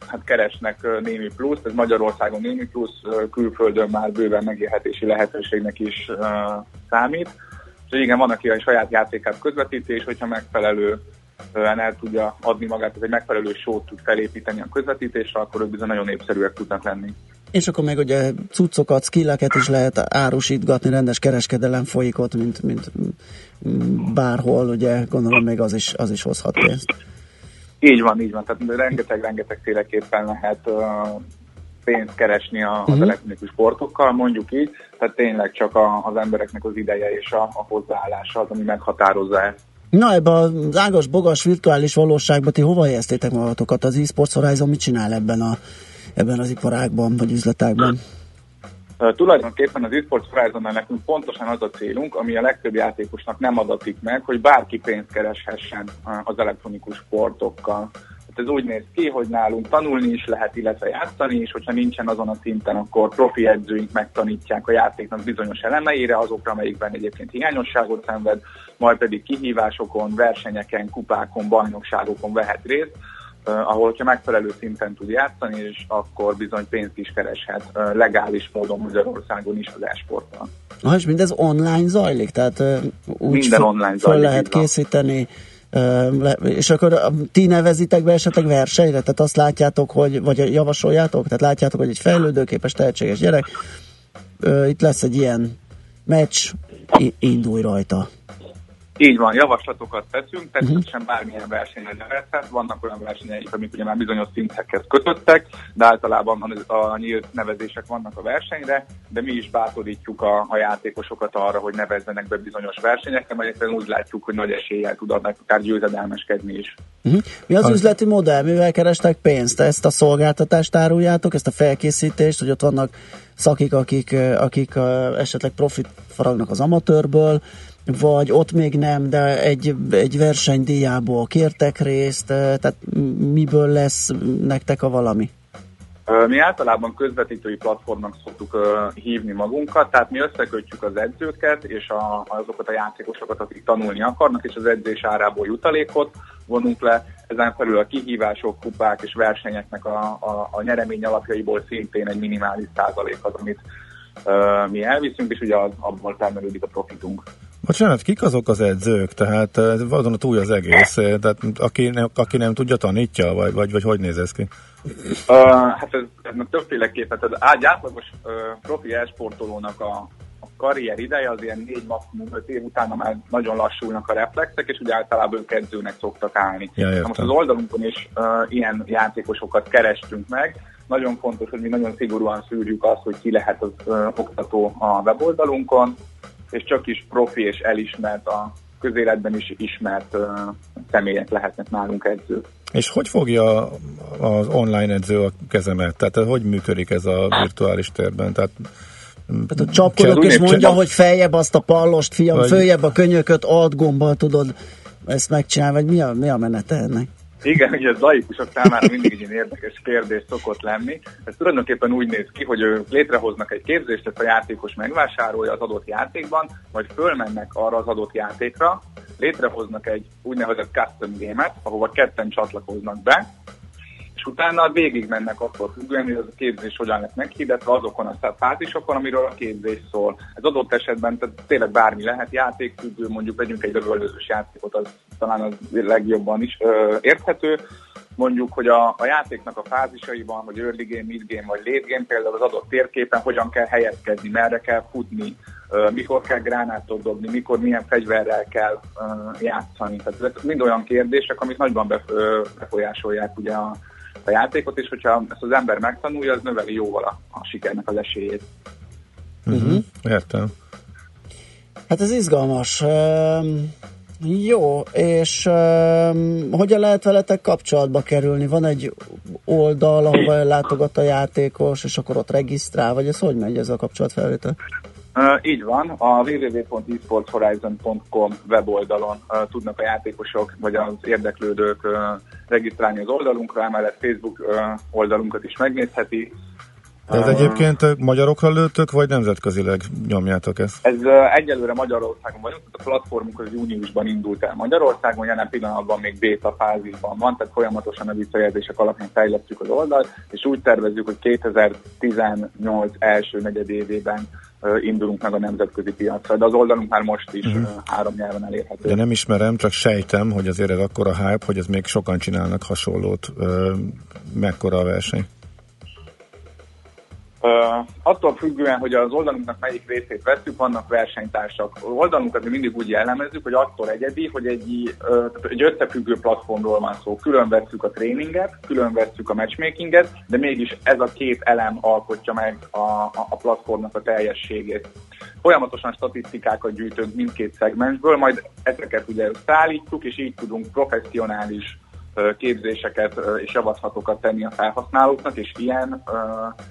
hát 0.07 0.23
keresnek 0.25 0.79
uh, 0.83 1.01
némi 1.01 1.29
pluszt, 1.35 1.65
ez 1.65 1.73
Magyarországon 1.73 2.41
némi 2.41 2.65
plusz, 2.65 3.01
uh, 3.03 3.29
külföldön 3.29 3.89
már 3.89 4.11
bőven 4.11 4.43
megélhetési 4.43 5.05
lehetőségnek 5.05 5.79
is 5.79 6.09
uh, 6.09 6.65
számít. 6.89 7.29
És 7.89 7.99
igen, 7.99 8.17
van, 8.17 8.31
aki 8.31 8.49
a 8.49 8.59
saját 8.59 8.91
játékát 8.91 9.39
közvetíti, 9.39 9.93
és 9.93 10.03
hogyha 10.03 10.25
megfelelő 10.25 11.01
el 11.53 11.95
tudja 11.99 12.35
adni 12.41 12.65
magát, 12.65 12.95
ez 12.95 13.01
egy 13.01 13.09
megfelelő 13.09 13.53
sót 13.53 13.85
tud 13.85 13.99
felépíteni 14.03 14.61
a 14.61 14.67
közvetítésre, 14.71 15.39
akkor 15.39 15.61
ők 15.61 15.69
bizony 15.69 15.87
nagyon 15.87 16.05
népszerűek 16.05 16.53
tudnak 16.53 16.83
lenni. 16.83 17.13
És 17.51 17.67
akkor 17.67 17.83
meg 17.83 17.97
ugye 17.97 18.31
cuccokat, 18.51 19.03
skilleket 19.03 19.55
is 19.55 19.67
lehet 19.67 20.15
árusítgatni, 20.15 20.89
rendes 20.89 21.19
kereskedelem 21.19 21.83
folyik 21.83 22.19
ott, 22.19 22.35
mint, 22.35 22.63
mint 22.63 22.91
bárhol, 24.13 24.67
ugye 24.67 25.03
gondolom 25.09 25.43
még 25.43 25.61
az 25.61 25.73
is, 25.73 25.93
az 25.93 26.11
is 26.11 26.21
hozhat 26.21 26.59
pénzt. 26.59 26.95
Így 27.79 28.01
van, 28.01 28.21
így 28.21 28.31
van, 28.31 28.43
tehát 28.43 28.77
rengeteg-rengeteg 28.77 29.59
féleképpen 29.63 30.25
lehet 30.25 30.59
uh, 30.65 31.21
pénzt 31.83 32.15
keresni 32.15 32.63
a, 32.63 32.71
az 32.71 32.87
uh-huh. 32.87 33.01
elektronikus 33.01 33.49
sportokkal, 33.49 34.11
mondjuk 34.11 34.51
így, 34.51 34.69
tehát 34.99 35.15
tényleg 35.15 35.51
csak 35.51 35.75
a, 35.75 36.01
az 36.05 36.15
embereknek 36.15 36.65
az 36.65 36.75
ideje 36.75 37.11
és 37.11 37.31
a, 37.31 37.41
a 37.41 37.65
hozzáállása 37.67 38.39
az, 38.39 38.47
ami 38.49 38.63
meghatározza 38.63 39.41
ezt. 39.41 39.59
Na, 39.89 40.13
ebben 40.13 40.33
az 40.33 40.77
ágas, 40.77 41.07
bogas, 41.07 41.43
virtuális 41.43 41.93
valóságban 41.93 42.53
ti 42.53 42.61
hova 42.61 42.83
helyeztétek 42.83 43.31
magatokat? 43.31 43.83
Az 43.83 43.97
eSports 43.97 44.33
Horizon 44.33 44.69
mit 44.69 44.79
csinál 44.79 45.13
ebben, 45.13 45.41
a, 45.41 45.57
ebben 46.17 46.39
az 46.39 46.49
iparágban, 46.49 47.17
vagy 47.17 47.31
üzletágban? 47.31 47.99
Uh, 48.99 49.15
tulajdonképpen 49.15 49.83
az 49.83 49.91
eSports 49.91 50.27
horizon 50.29 50.61
nekünk 50.61 51.05
pontosan 51.05 51.47
az 51.47 51.61
a 51.61 51.69
célunk, 51.69 52.15
ami 52.15 52.35
a 52.35 52.41
legtöbb 52.41 52.75
játékosnak 52.75 53.39
nem 53.39 53.57
adatik 53.57 53.97
meg, 54.01 54.21
hogy 54.25 54.41
bárki 54.41 54.77
pénzt 54.79 55.11
kereshessen 55.11 55.89
az 56.23 56.39
elektronikus 56.39 56.95
sportokkal. 56.95 57.89
Hát 58.27 58.45
ez 58.45 58.47
úgy 58.47 58.63
néz 58.63 58.83
ki, 58.95 59.09
hogy 59.09 59.27
nálunk 59.27 59.67
tanulni 59.67 60.07
is 60.07 60.25
lehet, 60.25 60.55
illetve 60.55 60.89
játszani 60.89 61.35
is, 61.35 61.51
hogyha 61.51 61.71
nincsen 61.71 62.07
azon 62.07 62.29
a 62.29 62.35
szinten, 62.41 62.75
akkor 62.75 63.09
profi 63.09 63.47
edzőink 63.47 63.91
megtanítják 63.91 64.67
a 64.67 64.71
játéknak 64.71 65.23
bizonyos 65.23 65.59
elemeire, 65.59 66.17
azokra, 66.17 66.51
amelyikben 66.51 66.93
egyébként 66.93 67.31
hiányosságot 67.31 68.05
szenved, 68.05 68.41
majd 68.77 68.97
pedig 68.97 69.23
kihívásokon, 69.23 70.15
versenyeken, 70.15 70.89
kupákon, 70.89 71.47
bajnokságokon 71.47 72.33
vehet 72.33 72.61
részt, 72.63 72.91
ahol, 73.47 73.93
ha 73.97 74.03
megfelelő 74.03 74.53
szinten 74.59 74.93
tud 74.93 75.09
játszani, 75.09 75.61
és 75.61 75.85
akkor 75.87 76.35
bizony 76.35 76.67
pénzt 76.69 76.97
is 76.97 77.11
kereshet 77.15 77.63
legális 77.93 78.49
módon 78.53 78.79
Magyarországon 78.79 79.57
is 79.57 79.67
az 79.75 79.85
esporttal. 79.85 80.49
Ah, 80.81 80.95
és 80.95 81.05
mindez 81.05 81.33
online 81.35 81.87
zajlik? 81.87 82.29
Tehát 82.29 82.63
úgy 83.05 83.31
Minden 83.31 83.61
online 83.61 83.97
fel 83.97 84.19
lehet 84.19 84.47
készíteni, 84.47 85.27
és 86.43 86.69
akkor 86.69 87.11
ti 87.31 87.45
nevezitek 87.45 88.03
be 88.03 88.11
esetleg 88.11 88.45
versenyre? 88.45 88.99
Tehát 88.99 89.19
azt 89.19 89.35
látjátok, 89.35 89.91
hogy, 89.91 90.21
vagy 90.21 90.53
javasoljátok? 90.53 91.23
Tehát 91.23 91.41
látjátok, 91.41 91.79
hogy 91.79 91.89
egy 91.89 91.99
fejlődőképes, 91.99 92.71
tehetséges 92.71 93.19
gyerek, 93.19 93.45
itt 94.67 94.81
lesz 94.81 95.03
egy 95.03 95.15
ilyen 95.15 95.57
meccs, 96.03 96.51
indulj 97.19 97.61
rajta. 97.61 98.09
Így 98.97 99.17
van, 99.17 99.33
javaslatokat 99.33 100.05
teszünk, 100.11 100.51
természetesen 100.51 101.03
bármilyen 101.05 101.47
versenyre 101.47 101.93
nevezhet. 101.97 102.47
Vannak 102.49 102.83
olyan 102.83 102.99
versenyek, 103.03 103.47
amik 103.51 103.73
ugye 103.73 103.83
már 103.83 103.97
bizonyos 103.97 104.27
szinthez 104.33 104.65
kötöttek, 104.87 105.45
de 105.73 105.85
általában 105.85 106.63
a, 106.67 106.73
a 106.73 106.97
nyílt 106.97 107.27
nevezések 107.31 107.85
vannak 107.87 108.11
a 108.15 108.21
versenyre, 108.21 108.85
de 109.09 109.21
mi 109.21 109.31
is 109.31 109.49
bátorítjuk 109.49 110.21
a, 110.21 110.45
a 110.49 110.57
játékosokat 110.57 111.35
arra, 111.35 111.59
hogy 111.59 111.75
nevezzenek 111.75 112.27
be 112.27 112.37
bizonyos 112.37 112.75
versenyekre, 112.81 113.35
mert 113.35 113.67
úgy 113.67 113.87
látjuk, 113.87 114.23
hogy 114.23 114.35
nagy 114.35 114.51
eséllyel 114.51 114.95
tudnak 114.95 115.35
akár 115.41 115.61
győzedelmeskedni 115.61 116.53
is. 116.53 116.75
Uh-huh. 117.03 117.21
Mi 117.45 117.55
az, 117.55 117.63
az 117.63 117.71
üzleti 117.71 118.05
modell, 118.05 118.43
mivel 118.43 118.71
kerestek 118.71 119.17
pénzt? 119.17 119.59
Ezt 119.59 119.85
a 119.85 119.89
szolgáltatást 119.89 120.75
áruljátok, 120.75 121.33
ezt 121.33 121.47
a 121.47 121.51
felkészítést, 121.51 122.39
hogy 122.39 122.49
ott 122.49 122.61
vannak 122.61 122.89
szakik, 123.35 123.73
akik, 123.73 124.15
akik 124.37 124.75
esetleg 125.17 125.51
profit 125.51 125.87
faragnak 126.07 126.49
az 126.49 126.59
amatőrből, 126.59 127.41
vagy 127.99 128.31
ott 128.31 128.51
még 128.51 128.77
nem, 128.77 129.09
de 129.09 129.41
egy, 129.41 129.75
egy 129.91 130.17
versenydíjából 130.17 131.25
kértek 131.25 131.79
részt, 131.79 132.25
tehát 132.25 132.75
miből 133.33 133.67
lesz 133.67 134.11
nektek 134.41 134.83
a 134.83 134.89
valami? 134.89 135.29
Mi 136.27 136.39
általában 136.39 136.95
közvetítői 136.95 137.55
platformnak 137.55 138.15
szoktuk 138.23 138.57
hívni 138.93 139.31
magunkat, 139.31 139.91
tehát 139.91 140.11
mi 140.11 140.19
összekötjük 140.19 140.83
az 140.83 140.97
edzőket 140.97 141.63
és 141.63 141.89
a, 141.89 142.25
azokat 142.27 142.67
a 142.67 142.71
játékosokat, 142.71 143.39
akik 143.39 143.63
tanulni 143.63 144.01
akarnak, 144.01 144.43
és 144.43 144.55
az 144.55 144.65
edzés 144.65 145.03
árából 145.03 145.45
jutalékot 145.45 146.15
vonunk 146.45 146.81
le. 146.81 147.05
Ezen 147.27 147.53
felül 147.57 147.77
a 147.77 147.87
kihívások, 147.87 148.59
kupák 148.59 149.01
és 149.01 149.13
versenyeknek 149.13 149.85
a, 149.85 150.17
a, 150.19 150.47
a 150.51 150.61
nyeremény 150.61 151.05
alapjaiból 151.05 151.63
szintén 151.67 152.07
egy 152.07 152.19
minimális 152.19 152.67
százalék 152.75 153.17
az, 153.21 153.33
amit 153.33 153.59
uh, 154.25 154.71
mi 154.71 154.83
elviszünk, 154.83 155.31
és 155.31 155.39
ugye 155.39 155.57
az, 155.57 155.71
abból 155.79 156.15
termelődik 156.17 156.63
a 156.63 156.67
profitunk. 156.67 157.23
Bocsánat, 157.67 158.01
kik 158.01 158.21
azok 158.21 158.47
az 158.47 158.61
edzők? 158.61 159.13
Tehát 159.13 159.55
vadon 159.89 160.13
a 160.13 160.17
túl 160.17 160.37
az 160.37 160.49
egész, 160.49 160.93
tehát 160.93 161.37
aki 161.59 161.89
nem, 161.89 162.09
aki 162.15 162.37
nem 162.37 162.53
tudja, 162.53 162.75
tanítja, 162.75 163.33
vagy, 163.33 163.53
vagy, 163.53 163.71
vagy 163.71 163.83
hogy 163.83 163.99
néz 163.99 164.17
ez 164.17 164.31
ki? 164.31 164.47
Uh, 165.27 165.37
hát 165.51 165.89
ez, 165.91 166.01
ez 166.21 166.33
többféleképpen, 166.49 167.19
tehát 167.19 167.55
egy 167.55 167.65
átlagos 167.65 168.03
uh, 168.23 168.31
profi 168.61 168.93
esportolónak 168.93 169.81
a, 169.81 170.07
a 170.39 170.47
karrier 170.57 170.99
ideje 170.99 171.29
az 171.29 171.43
ilyen 171.43 171.63
négy 171.65 171.83
maximum 171.87 172.27
öt 172.31 172.49
év, 172.49 172.63
utána 172.63 172.95
már 172.95 173.17
nagyon 173.29 173.55
lassulnak 173.55 174.07
a 174.07 174.13
reflexek, 174.13 174.67
és 174.67 174.79
ugye 174.79 174.95
általában 174.95 175.39
ők 175.39 175.51
edzőnek 175.51 175.95
szoktak 175.99 176.35
állni. 176.35 176.71
Ja, 176.75 176.89
értem. 176.89 177.07
most 177.07 177.19
az 177.19 177.29
oldalunkon 177.29 177.83
is 177.83 178.09
uh, 178.15 178.23
ilyen 178.49 178.83
játékosokat 178.85 179.69
kerestünk 179.69 180.27
meg. 180.27 180.55
Nagyon 180.87 181.15
fontos, 181.15 181.49
hogy 181.49 181.61
mi 181.61 181.69
nagyon 181.69 181.95
szigorúan 181.95 182.45
szűrjük 182.49 182.83
azt, 182.83 183.01
hogy 183.03 183.15
ki 183.21 183.31
lehet 183.31 183.61
az 183.61 183.71
uh, 183.85 184.07
oktató 184.07 184.75
a 184.79 185.01
weboldalunkon, 185.01 185.95
és 186.49 186.63
csak 186.63 186.87
is 186.87 187.05
profi 187.09 187.41
és 187.41 187.59
elismert 187.59 188.27
a 188.27 188.53
közéletben 188.79 189.35
is 189.35 189.53
ismert 189.57 190.13
uh, 190.13 190.29
személyek 190.91 191.29
lehetnek 191.29 191.69
nálunk 191.69 192.05
edzők. 192.05 192.45
És 192.71 192.89
hogy 192.89 193.07
fogja 193.07 193.69
az 194.19 194.47
online 194.47 194.93
edző 194.93 195.23
a 195.23 195.31
kezemet? 195.49 195.95
Tehát 195.97 196.29
hogy 196.29 196.41
működik 196.41 196.89
ez 196.89 197.05
a 197.05 197.27
virtuális 197.41 197.91
térben? 197.91 198.33
Tehát 198.33 198.51
Tehát 199.47 199.73
csapkodok 199.73 200.25
és 200.25 200.37
mondja, 200.37 200.69
hogy 200.69 200.89
feljebb 200.89 201.33
azt 201.33 201.55
a 201.55 201.59
pallost, 201.59 202.13
fiam, 202.13 202.37
Vagy- 202.37 202.47
följebb 202.47 202.83
a 202.83 202.91
könyököt, 202.91 203.45
alt 203.45 203.75
gombbal 203.75 204.15
tudod 204.15 204.55
ezt 205.05 205.29
megcsinálni, 205.29 205.75
vagy 205.75 205.85
mi 205.85 206.01
a, 206.01 206.13
mi 206.13 206.29
a 206.29 206.37
menete 206.37 206.75
ennek? 206.75 207.07
Igen, 207.41 207.71
ugye 207.71 207.89
ez 207.89 207.99
laikusok 207.99 208.51
számára 208.53 208.87
mindig 208.91 209.11
egy 209.11 209.19
ilyen 209.19 209.31
érdekes 209.31 209.81
kérdés 209.83 210.23
szokott 210.29 210.61
lenni. 210.61 210.99
Ez 211.23 211.35
tulajdonképpen 211.37 211.91
úgy 211.91 212.07
néz 212.07 212.27
ki, 212.33 212.43
hogy 212.43 212.61
ők 212.61 212.89
létrehoznak 212.89 213.51
egy 213.51 213.63
képzést, 213.63 214.07
ezt 214.07 214.19
a 214.19 214.23
játékos 214.23 214.73
megvásárolja 214.73 215.51
az 215.51 215.59
adott 215.59 215.87
játékban, 215.87 216.49
majd 216.71 216.85
fölmennek 216.93 217.53
arra 217.53 217.77
az 217.77 217.87
adott 217.87 218.13
játékra, 218.13 218.81
létrehoznak 219.19 219.87
egy 219.87 220.05
úgynevezett 220.21 220.71
custom 220.71 221.17
game-et, 221.19 221.53
ahova 221.63 221.89
ketten 221.89 222.29
csatlakoznak 222.29 223.03
be, 223.03 223.27
utána 224.27 224.71
végig 224.71 225.07
mennek 225.07 225.41
attól 225.41 225.71
függően, 225.73 226.03
hogy 226.03 226.13
ez 226.13 226.25
a 226.27 226.35
képzés 226.37 226.75
hogyan 226.77 227.01
lett 227.01 227.15
meghirdetve 227.15 227.71
azokon 227.71 228.05
a 228.05 228.35
fázisokon, 228.37 228.95
amiről 228.95 229.25
a 229.25 229.35
képzés 229.35 229.79
szól. 229.91 230.19
Ez 230.33 230.43
adott 230.43 230.73
esetben 230.73 231.17
tehát 231.17 231.41
tényleg 231.47 231.71
bármi 231.71 232.03
lehet, 232.03 232.31
játékfüggő, 232.31 233.07
mondjuk 233.07 233.37
vegyünk 233.37 233.63
egy 233.63 233.73
lövöldözős 233.73 234.27
játékot, 234.27 234.75
az 234.75 234.87
talán 235.19 235.41
az 235.41 235.53
legjobban 235.71 236.41
is 236.41 236.57
ö, 236.59 236.95
érthető. 237.01 237.59
Mondjuk, 238.15 238.53
hogy 238.53 238.67
a, 238.67 238.87
a 238.87 239.05
játéknak 239.05 239.57
a 239.57 239.63
fázisaiban, 239.63 240.43
hogy 240.43 240.59
early 240.59 240.83
game, 240.83 241.03
mid 241.03 241.23
game 241.27 241.45
vagy 241.45 241.61
late 241.65 241.87
game, 241.87 242.05
például 242.07 242.35
az 242.35 242.41
adott 242.41 242.69
térképen 242.69 243.19
hogyan 243.19 243.49
kell 243.49 243.65
helyezkedni, 243.65 244.29
merre 244.29 244.59
kell 244.59 244.83
futni, 244.91 245.37
mikor 245.93 246.21
kell 246.21 246.39
gránátot 246.39 247.01
dobni, 247.01 247.29
mikor 247.29 247.59
milyen 247.59 247.85
fegyverrel 247.87 248.45
kell 248.49 248.79
játszani. 249.39 249.95
Tehát 249.95 250.19
ezek 250.19 250.43
mind 250.43 250.61
olyan 250.61 250.83
kérdések, 250.83 251.41
amik 251.41 251.57
nagyban 251.57 251.87
befolyásolják 252.59 253.37
ugye 253.37 253.53
a, 253.53 253.75
a 254.23 254.31
játékot, 254.31 254.77
és 254.77 254.87
hogyha 254.89 255.23
ezt 255.29 255.43
az 255.43 255.51
ember 255.51 255.79
megtanulja, 255.79 256.33
az 256.33 256.41
növeli 256.43 256.73
jóval 256.73 257.03
a, 257.03 257.19
a 257.39 257.45
sikernek 257.45 257.89
az 257.89 257.97
esélyét. 257.97 258.41
Uh-huh. 259.45 259.83
Értem. 260.03 260.47
Hát 261.89 262.01
ez 262.01 262.11
izgalmas. 262.11 262.81
Um, 262.81 263.73
jó, 264.23 264.79
és 264.91 265.45
um, 265.45 266.51
hogyan 266.51 266.79
lehet 266.79 267.03
veletek 267.03 267.41
kapcsolatba 267.41 268.01
kerülni? 268.01 268.47
Van 268.47 268.65
egy 268.65 268.93
oldal, 269.45 270.05
ahova 270.05 270.43
látogat 270.43 270.97
a 270.97 271.01
játékos, 271.01 271.83
és 271.83 271.97
akkor 271.97 272.17
ott 272.17 272.31
regisztrál, 272.31 272.93
vagy 272.93 273.07
ez 273.07 273.19
hogy 273.19 273.35
megy 273.35 273.57
ez 273.57 273.69
a 273.69 273.75
kapcsolatfelvétel? 273.75 274.55
Uh, 275.17 275.39
így 275.41 275.63
van, 275.63 275.89
a 275.89 276.21
www.esportshorizon.com 276.21 278.31
weboldalon 278.49 279.17
uh, 279.29 279.39
tudnak 279.51 279.79
a 279.79 279.83
játékosok 279.83 280.53
vagy 280.59 280.75
az 280.75 280.93
érdeklődők 281.03 281.83
uh, 281.83 281.91
regisztrálni 282.47 282.99
az 282.99 283.07
oldalunkra, 283.07 283.63
emellett 283.63 283.97
Facebook 283.99 284.39
uh, 284.39 284.55
oldalunkat 284.91 285.43
is 285.43 285.57
megnézheti. 285.57 286.33
De 287.09 287.17
ez 287.17 287.27
egyébként 287.27 287.97
magyarokra 287.97 288.49
lőttök, 288.49 288.91
vagy 288.91 289.09
nemzetközileg 289.09 289.81
nyomjátok 290.07 290.59
ezt? 290.59 290.87
Ez 290.87 291.03
uh, 291.03 291.35
egyelőre 291.35 291.73
Magyarországon 291.73 292.41
vagyunk, 292.41 292.61
a 292.71 292.83
platformunk 292.83 293.39
az 293.39 293.53
júniusban 293.53 294.07
indult 294.07 294.43
el 294.43 294.53
Magyarországon, 294.55 295.25
jelen 295.25 295.49
pillanatban 295.49 295.99
még 295.99 296.19
beta 296.19 296.55
fázisban 296.57 297.17
van, 297.17 297.35
tehát 297.37 297.53
folyamatosan 297.53 298.07
a 298.07 298.13
visszajelzések 298.13 298.79
alapján 298.79 299.09
fejlesztjük 299.13 299.61
az 299.61 299.69
oldalt, 299.69 300.07
és 300.29 300.45
úgy 300.45 300.61
tervezzük, 300.61 301.05
hogy 301.05 301.19
2018 301.19 302.91
első 302.99 303.39
negyedévében 303.39 304.27
indulunk 304.81 305.21
meg 305.21 305.33
a 305.33 305.39
nemzetközi 305.39 305.91
piacra, 305.91 306.35
de 306.37 306.45
az 306.45 306.53
oldalunk 306.53 306.89
már 306.89 307.01
most 307.01 307.33
is 307.33 307.45
Mhm. 307.45 307.57
uh, 307.57 307.69
három 307.85 308.13
nyelven 308.17 308.45
elérhető. 308.45 308.87
De 308.89 308.95
nem 308.95 309.11
ismerem, 309.11 309.55
csak 309.55 309.71
sejtem, 309.71 310.31
hogy 310.31 310.47
azért 310.47 310.69
ez 310.69 310.79
akkora 310.79 311.15
hype, 311.15 311.45
hogy 311.45 311.57
ez 311.57 311.65
még 311.65 311.85
sokan 311.85 312.17
csinálnak 312.17 312.63
hasonlót. 312.63 313.33
Mekkora 314.33 314.77
a 314.77 314.83
verseny? 314.83 315.25
Attól 318.03 318.35
függően, 318.35 318.79
hogy 318.79 318.93
az 318.93 319.11
oldalunknak 319.11 319.57
melyik 319.59 319.87
részét 319.87 320.23
vesszük, 320.23 320.57
vannak 320.57 320.87
versenytársak. 320.87 321.75
Az 321.75 321.81
oldalunkat 321.83 322.43
mi 322.43 322.49
mindig 322.49 322.77
úgy 322.77 322.89
jellemezzük, 322.89 323.43
hogy 323.43 323.53
attól 323.53 323.89
egyedi, 323.89 324.27
hogy 324.27 324.47
egy, 324.47 324.95
uh, 325.09 325.25
egy 325.49 325.63
összefüggő 325.63 326.15
platformról 326.21 326.79
van 326.79 326.93
szó. 327.03 327.15
Külön 327.15 327.49
vesszük 327.49 327.83
a 327.83 327.89
tréninget, 327.89 328.57
külön 328.67 328.93
vesszük 328.93 329.29
a 329.29 329.33
matchmakinget, 329.33 330.09
de 330.27 330.37
mégis 330.37 330.77
ez 330.83 330.99
a 330.99 331.13
két 331.13 331.41
elem 331.41 331.77
alkotja 331.81 332.33
meg 332.33 332.57
a, 332.71 332.79
a, 332.79 333.25
a 333.29 333.35
platformnak 333.35 333.95
a 333.95 334.01
teljességét. 334.01 334.87
Folyamatosan 335.41 335.91
statisztikákat 335.91 336.73
gyűjtünk 336.73 337.15
mindkét 337.15 337.53
szegmensből, 337.53 338.17
majd 338.17 338.43
ezeket 338.63 339.07
ugye 339.07 339.27
összeállítjuk, 339.27 340.03
és 340.03 340.17
így 340.17 340.33
tudunk 340.33 340.71
professzionális 340.71 341.79
képzéseket 342.37 343.19
és 343.45 343.53
javaslatokat 343.53 344.21
tenni 344.21 344.45
a 344.45 344.51
felhasználóknak, 344.51 345.37
és 345.37 345.51
ilyen 345.57 346.03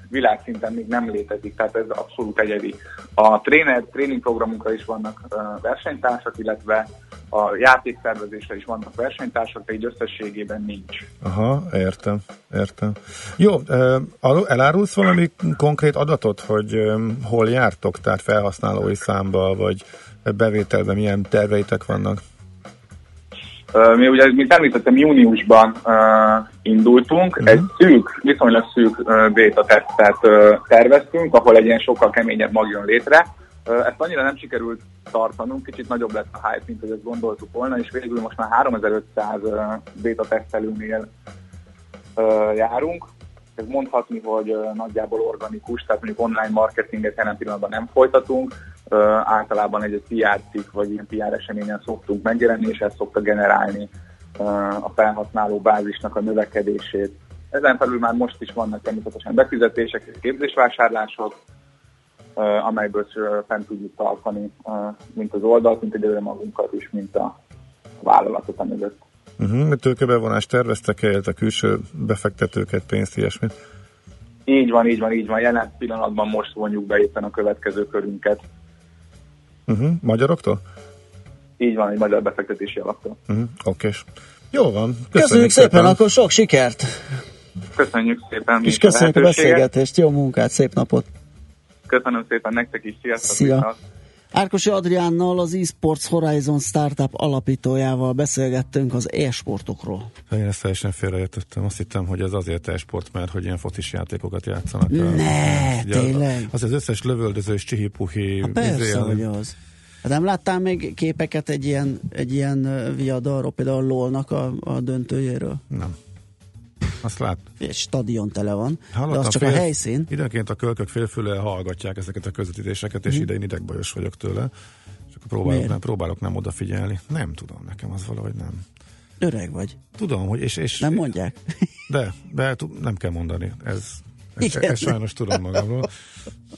világszinten 0.08 0.72
még 0.72 0.86
nem 0.86 1.10
létezik, 1.10 1.54
tehát 1.54 1.76
ez 1.76 1.88
abszolút 1.88 2.40
egyedi. 2.40 2.74
A 3.14 3.40
tréner, 3.40 3.82
tréningprogramunkra 3.92 4.72
is 4.72 4.84
vannak 4.84 5.20
versenytársak, 5.62 6.34
illetve 6.38 6.88
a 7.30 7.56
játékszervezésre 7.56 8.56
is 8.56 8.64
vannak 8.64 8.94
versenytársak, 8.94 9.64
de 9.64 9.72
így 9.72 9.84
összességében 9.84 10.64
nincs. 10.66 10.96
Aha, 11.22 11.62
értem, 11.72 12.18
értem. 12.54 12.92
Jó, 13.36 13.60
elárulsz 14.46 14.94
valami 14.94 15.30
konkrét 15.56 15.96
adatot, 15.96 16.40
hogy 16.40 16.92
hol 17.24 17.48
jártok, 17.48 18.00
tehát 18.00 18.22
felhasználói 18.22 18.94
számba, 18.94 19.54
vagy 19.54 19.84
bevételben 20.36 20.94
milyen 20.94 21.22
terveitek 21.22 21.84
vannak? 21.84 22.18
Mi 23.96 24.08
ugye, 24.08 24.32
mint 24.32 24.52
említettem, 24.52 24.96
júniusban 24.96 25.74
uh, 25.84 26.48
indultunk, 26.62 27.36
uh-huh. 27.36 27.50
egy 27.52 27.60
szűk, 27.78 28.20
viszonylag 28.22 28.64
szűk 28.74 28.98
uh, 28.98 29.30
beta 29.30 29.64
tesztet 29.64 30.16
uh, 30.22 30.58
terveztünk, 30.68 31.34
ahol 31.34 31.56
egy 31.56 31.64
ilyen 31.64 31.78
sokkal 31.78 32.10
keményebb 32.10 32.52
mag 32.52 32.68
jön 32.68 32.84
létre. 32.84 33.26
Uh, 33.68 33.86
ezt 33.86 33.94
annyira 33.98 34.22
nem 34.22 34.36
sikerült 34.36 34.80
tartanunk, 35.10 35.66
kicsit 35.66 35.88
nagyobb 35.88 36.12
lett 36.12 36.26
a 36.32 36.48
hype, 36.48 36.64
mint 36.66 36.80
hogy 36.80 36.90
ezt 36.90 37.02
gondoltuk 37.02 37.48
volna, 37.52 37.78
és 37.78 37.90
végül 37.90 38.20
most 38.20 38.36
már 38.36 38.48
3500 38.50 39.40
uh, 39.42 39.60
beta 40.02 40.24
tesztelőnél 40.28 41.08
uh, 42.16 42.56
járunk. 42.56 43.04
Ez 43.54 43.66
mondhatni, 43.66 44.20
hogy 44.24 44.50
uh, 44.50 44.74
nagyjából 44.74 45.20
organikus, 45.20 45.84
tehát 45.86 46.02
mondjuk 46.02 46.26
online 46.26 46.50
marketinget 46.50 47.16
jelen 47.16 47.36
pillanatban 47.36 47.70
nem 47.70 47.88
folytatunk, 47.92 48.54
uh, 48.90 48.98
általában 49.24 49.82
egy, 49.82 50.02
PR 50.08 50.40
cikk 50.50 50.70
vagy 50.72 50.90
ilyen 50.90 51.06
PR 51.06 51.32
eseményen 51.32 51.82
szoktunk 51.84 52.22
megjelenni, 52.22 52.66
és 52.68 52.78
ez 52.78 52.94
szokta 52.96 53.20
generálni 53.20 53.88
uh, 54.38 54.84
a 54.84 54.92
felhasználó 54.94 55.60
bázisnak 55.60 56.16
a 56.16 56.20
növekedését. 56.20 57.12
Ezen 57.50 57.76
felül 57.76 57.98
már 57.98 58.14
most 58.14 58.36
is 58.42 58.52
vannak 58.52 58.82
természetesen 58.82 59.34
befizetések 59.34 60.02
és 60.06 60.18
képzésvásárlások, 60.20 61.34
uh, 62.34 62.66
amelyből 62.66 63.06
fent 63.48 63.66
tudjuk 63.66 63.96
tartani 63.96 64.52
mint 65.12 65.32
az 65.32 65.42
oldalt, 65.42 65.80
mint 65.80 65.94
egyelőre 65.94 66.20
magunkat 66.20 66.72
is, 66.72 66.88
mint 66.92 67.16
a 67.16 67.40
vállalatot 68.00 68.58
a 68.58 68.64
mögött. 68.64 68.98
Uh-huh. 69.38 69.74
Tőkebevonást 69.74 70.50
terveztek 70.50 71.02
el, 71.02 71.20
a 71.24 71.32
külső 71.32 71.78
befektetőket, 71.92 72.82
pénzt, 72.86 73.16
ilyesmit? 73.16 73.52
Így 74.44 74.70
van, 74.70 74.86
így 74.86 74.98
van, 74.98 75.12
így 75.12 75.26
van. 75.26 75.40
Jelen 75.40 75.72
pillanatban 75.78 76.28
most 76.28 76.54
vonjuk 76.54 76.86
be 76.86 76.98
éppen 76.98 77.24
a 77.24 77.30
következő 77.30 77.86
körünket. 77.86 78.40
Uh-huh. 79.66 79.90
Magyaroktól? 80.00 80.60
Így 81.56 81.74
van, 81.74 81.90
egy 81.90 81.98
magyar 81.98 82.22
befektetési 82.22 82.80
alaptól. 82.80 83.16
Uh-huh. 83.28 83.48
Oké. 83.64 83.90
Jó 84.50 84.62
van. 84.62 84.70
Köszönjük, 84.70 85.10
Köszönjük 85.10 85.50
szépen, 85.50 85.84
akkor 85.84 86.10
sok 86.10 86.30
sikert! 86.30 86.84
Köszönjük 87.76 88.18
szépen. 88.30 88.60
mi 88.60 88.66
És 88.66 88.72
is 88.72 88.78
a 88.78 88.86
köszönjük 88.86 89.16
a 89.16 89.20
lehetőséget. 89.20 89.52
beszélgetést, 89.52 89.96
jó 89.96 90.10
munkát, 90.10 90.50
szép 90.50 90.74
napot! 90.74 91.04
Köszönöm 91.86 92.24
szépen 92.28 92.52
nektek 92.52 92.84
is, 92.84 92.94
sziasztok! 93.02 93.36
Szia. 93.36 93.54
viszont. 93.54 93.76
Árkosi 94.30 94.70
Adriánnal, 94.70 95.38
az 95.38 95.54
eSports 95.54 96.06
Horizon 96.06 96.58
Startup 96.58 97.10
alapítójával 97.12 98.12
beszélgettünk 98.12 98.94
az 98.94 99.12
e-sportokról. 99.12 100.10
Én 100.32 100.46
ezt 100.46 100.60
teljesen 100.60 100.92
félreértettem. 100.92 101.64
Azt 101.64 101.76
hittem, 101.76 102.06
hogy 102.06 102.20
ez 102.20 102.32
azért 102.32 102.68
e-sport, 102.68 103.12
mert 103.12 103.30
hogy 103.30 103.44
ilyen 103.44 103.58
focis 103.58 103.92
játékokat 103.92 104.46
játszanak. 104.46 104.88
Ne, 104.88 105.82
Ugye, 105.84 106.00
tényleg? 106.00 106.48
Az 106.50 106.62
az 106.62 106.72
összes 106.72 107.02
lövöldözős 107.02 107.64
csihipuhi. 107.64 108.40
Hát 108.40 108.50
persze, 108.50 108.84
izé, 108.84 108.98
hogy 108.98 109.22
az. 109.22 109.56
Hát 110.02 110.12
nem 110.12 110.24
láttál 110.24 110.58
még 110.58 110.94
képeket 110.94 111.48
egy 111.48 111.64
ilyen, 111.64 112.00
egy 112.10 112.34
ilyen 112.34 112.92
viadalról, 112.96 113.52
például 113.52 113.76
a 113.76 113.86
LOL-nak 113.86 114.30
a, 114.30 114.54
a 114.60 114.80
döntőjéről? 114.80 115.56
Nem. 115.68 115.96
Azt 117.06 117.18
lát. 117.18 117.38
Egy 117.58 117.74
stadion 117.74 118.28
tele 118.30 118.52
van, 118.54 118.78
Hallottam, 118.92 119.20
de 119.20 119.26
az 119.26 119.32
csak 119.32 119.42
fél, 119.42 119.50
a 119.52 119.56
helyszín. 119.56 120.06
Időnként 120.10 120.50
a 120.50 120.54
kölkök 120.54 120.88
félfüle 120.88 121.38
hallgatják 121.38 121.96
ezeket 121.96 122.26
a 122.26 122.30
közvetítéseket, 122.30 123.06
és 123.06 123.12
Mhm. 123.14 123.22
idején 123.22 123.42
idegbajos 123.42 123.92
vagyok 123.92 124.16
tőle. 124.16 124.50
És 125.08 125.14
akkor 125.14 125.26
próbálok 125.28 125.52
Miért? 125.54 125.68
nem, 125.68 125.78
próbálok 125.78 126.20
nem 126.20 126.36
odafigyelni. 126.36 127.00
Nem 127.08 127.32
tudom, 127.32 127.64
nekem 127.66 127.92
az 127.92 128.06
valahogy 128.06 128.34
nem. 128.34 128.64
Öreg 129.18 129.52
vagy. 129.52 129.76
Tudom, 129.96 130.26
hogy 130.28 130.40
és, 130.40 130.56
és 130.56 130.78
Nem 130.78 130.94
mondják. 130.94 131.36
De, 131.88 132.14
de 132.32 132.56
nem 132.80 132.94
kell 132.96 133.10
mondani. 133.10 133.52
Ez, 133.64 133.84
Igen. 134.38 134.62
ez 134.62 134.78
sajnos 134.78 135.12
tudom 135.12 135.40
magamról. 135.42 135.90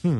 Hm. 0.01 0.17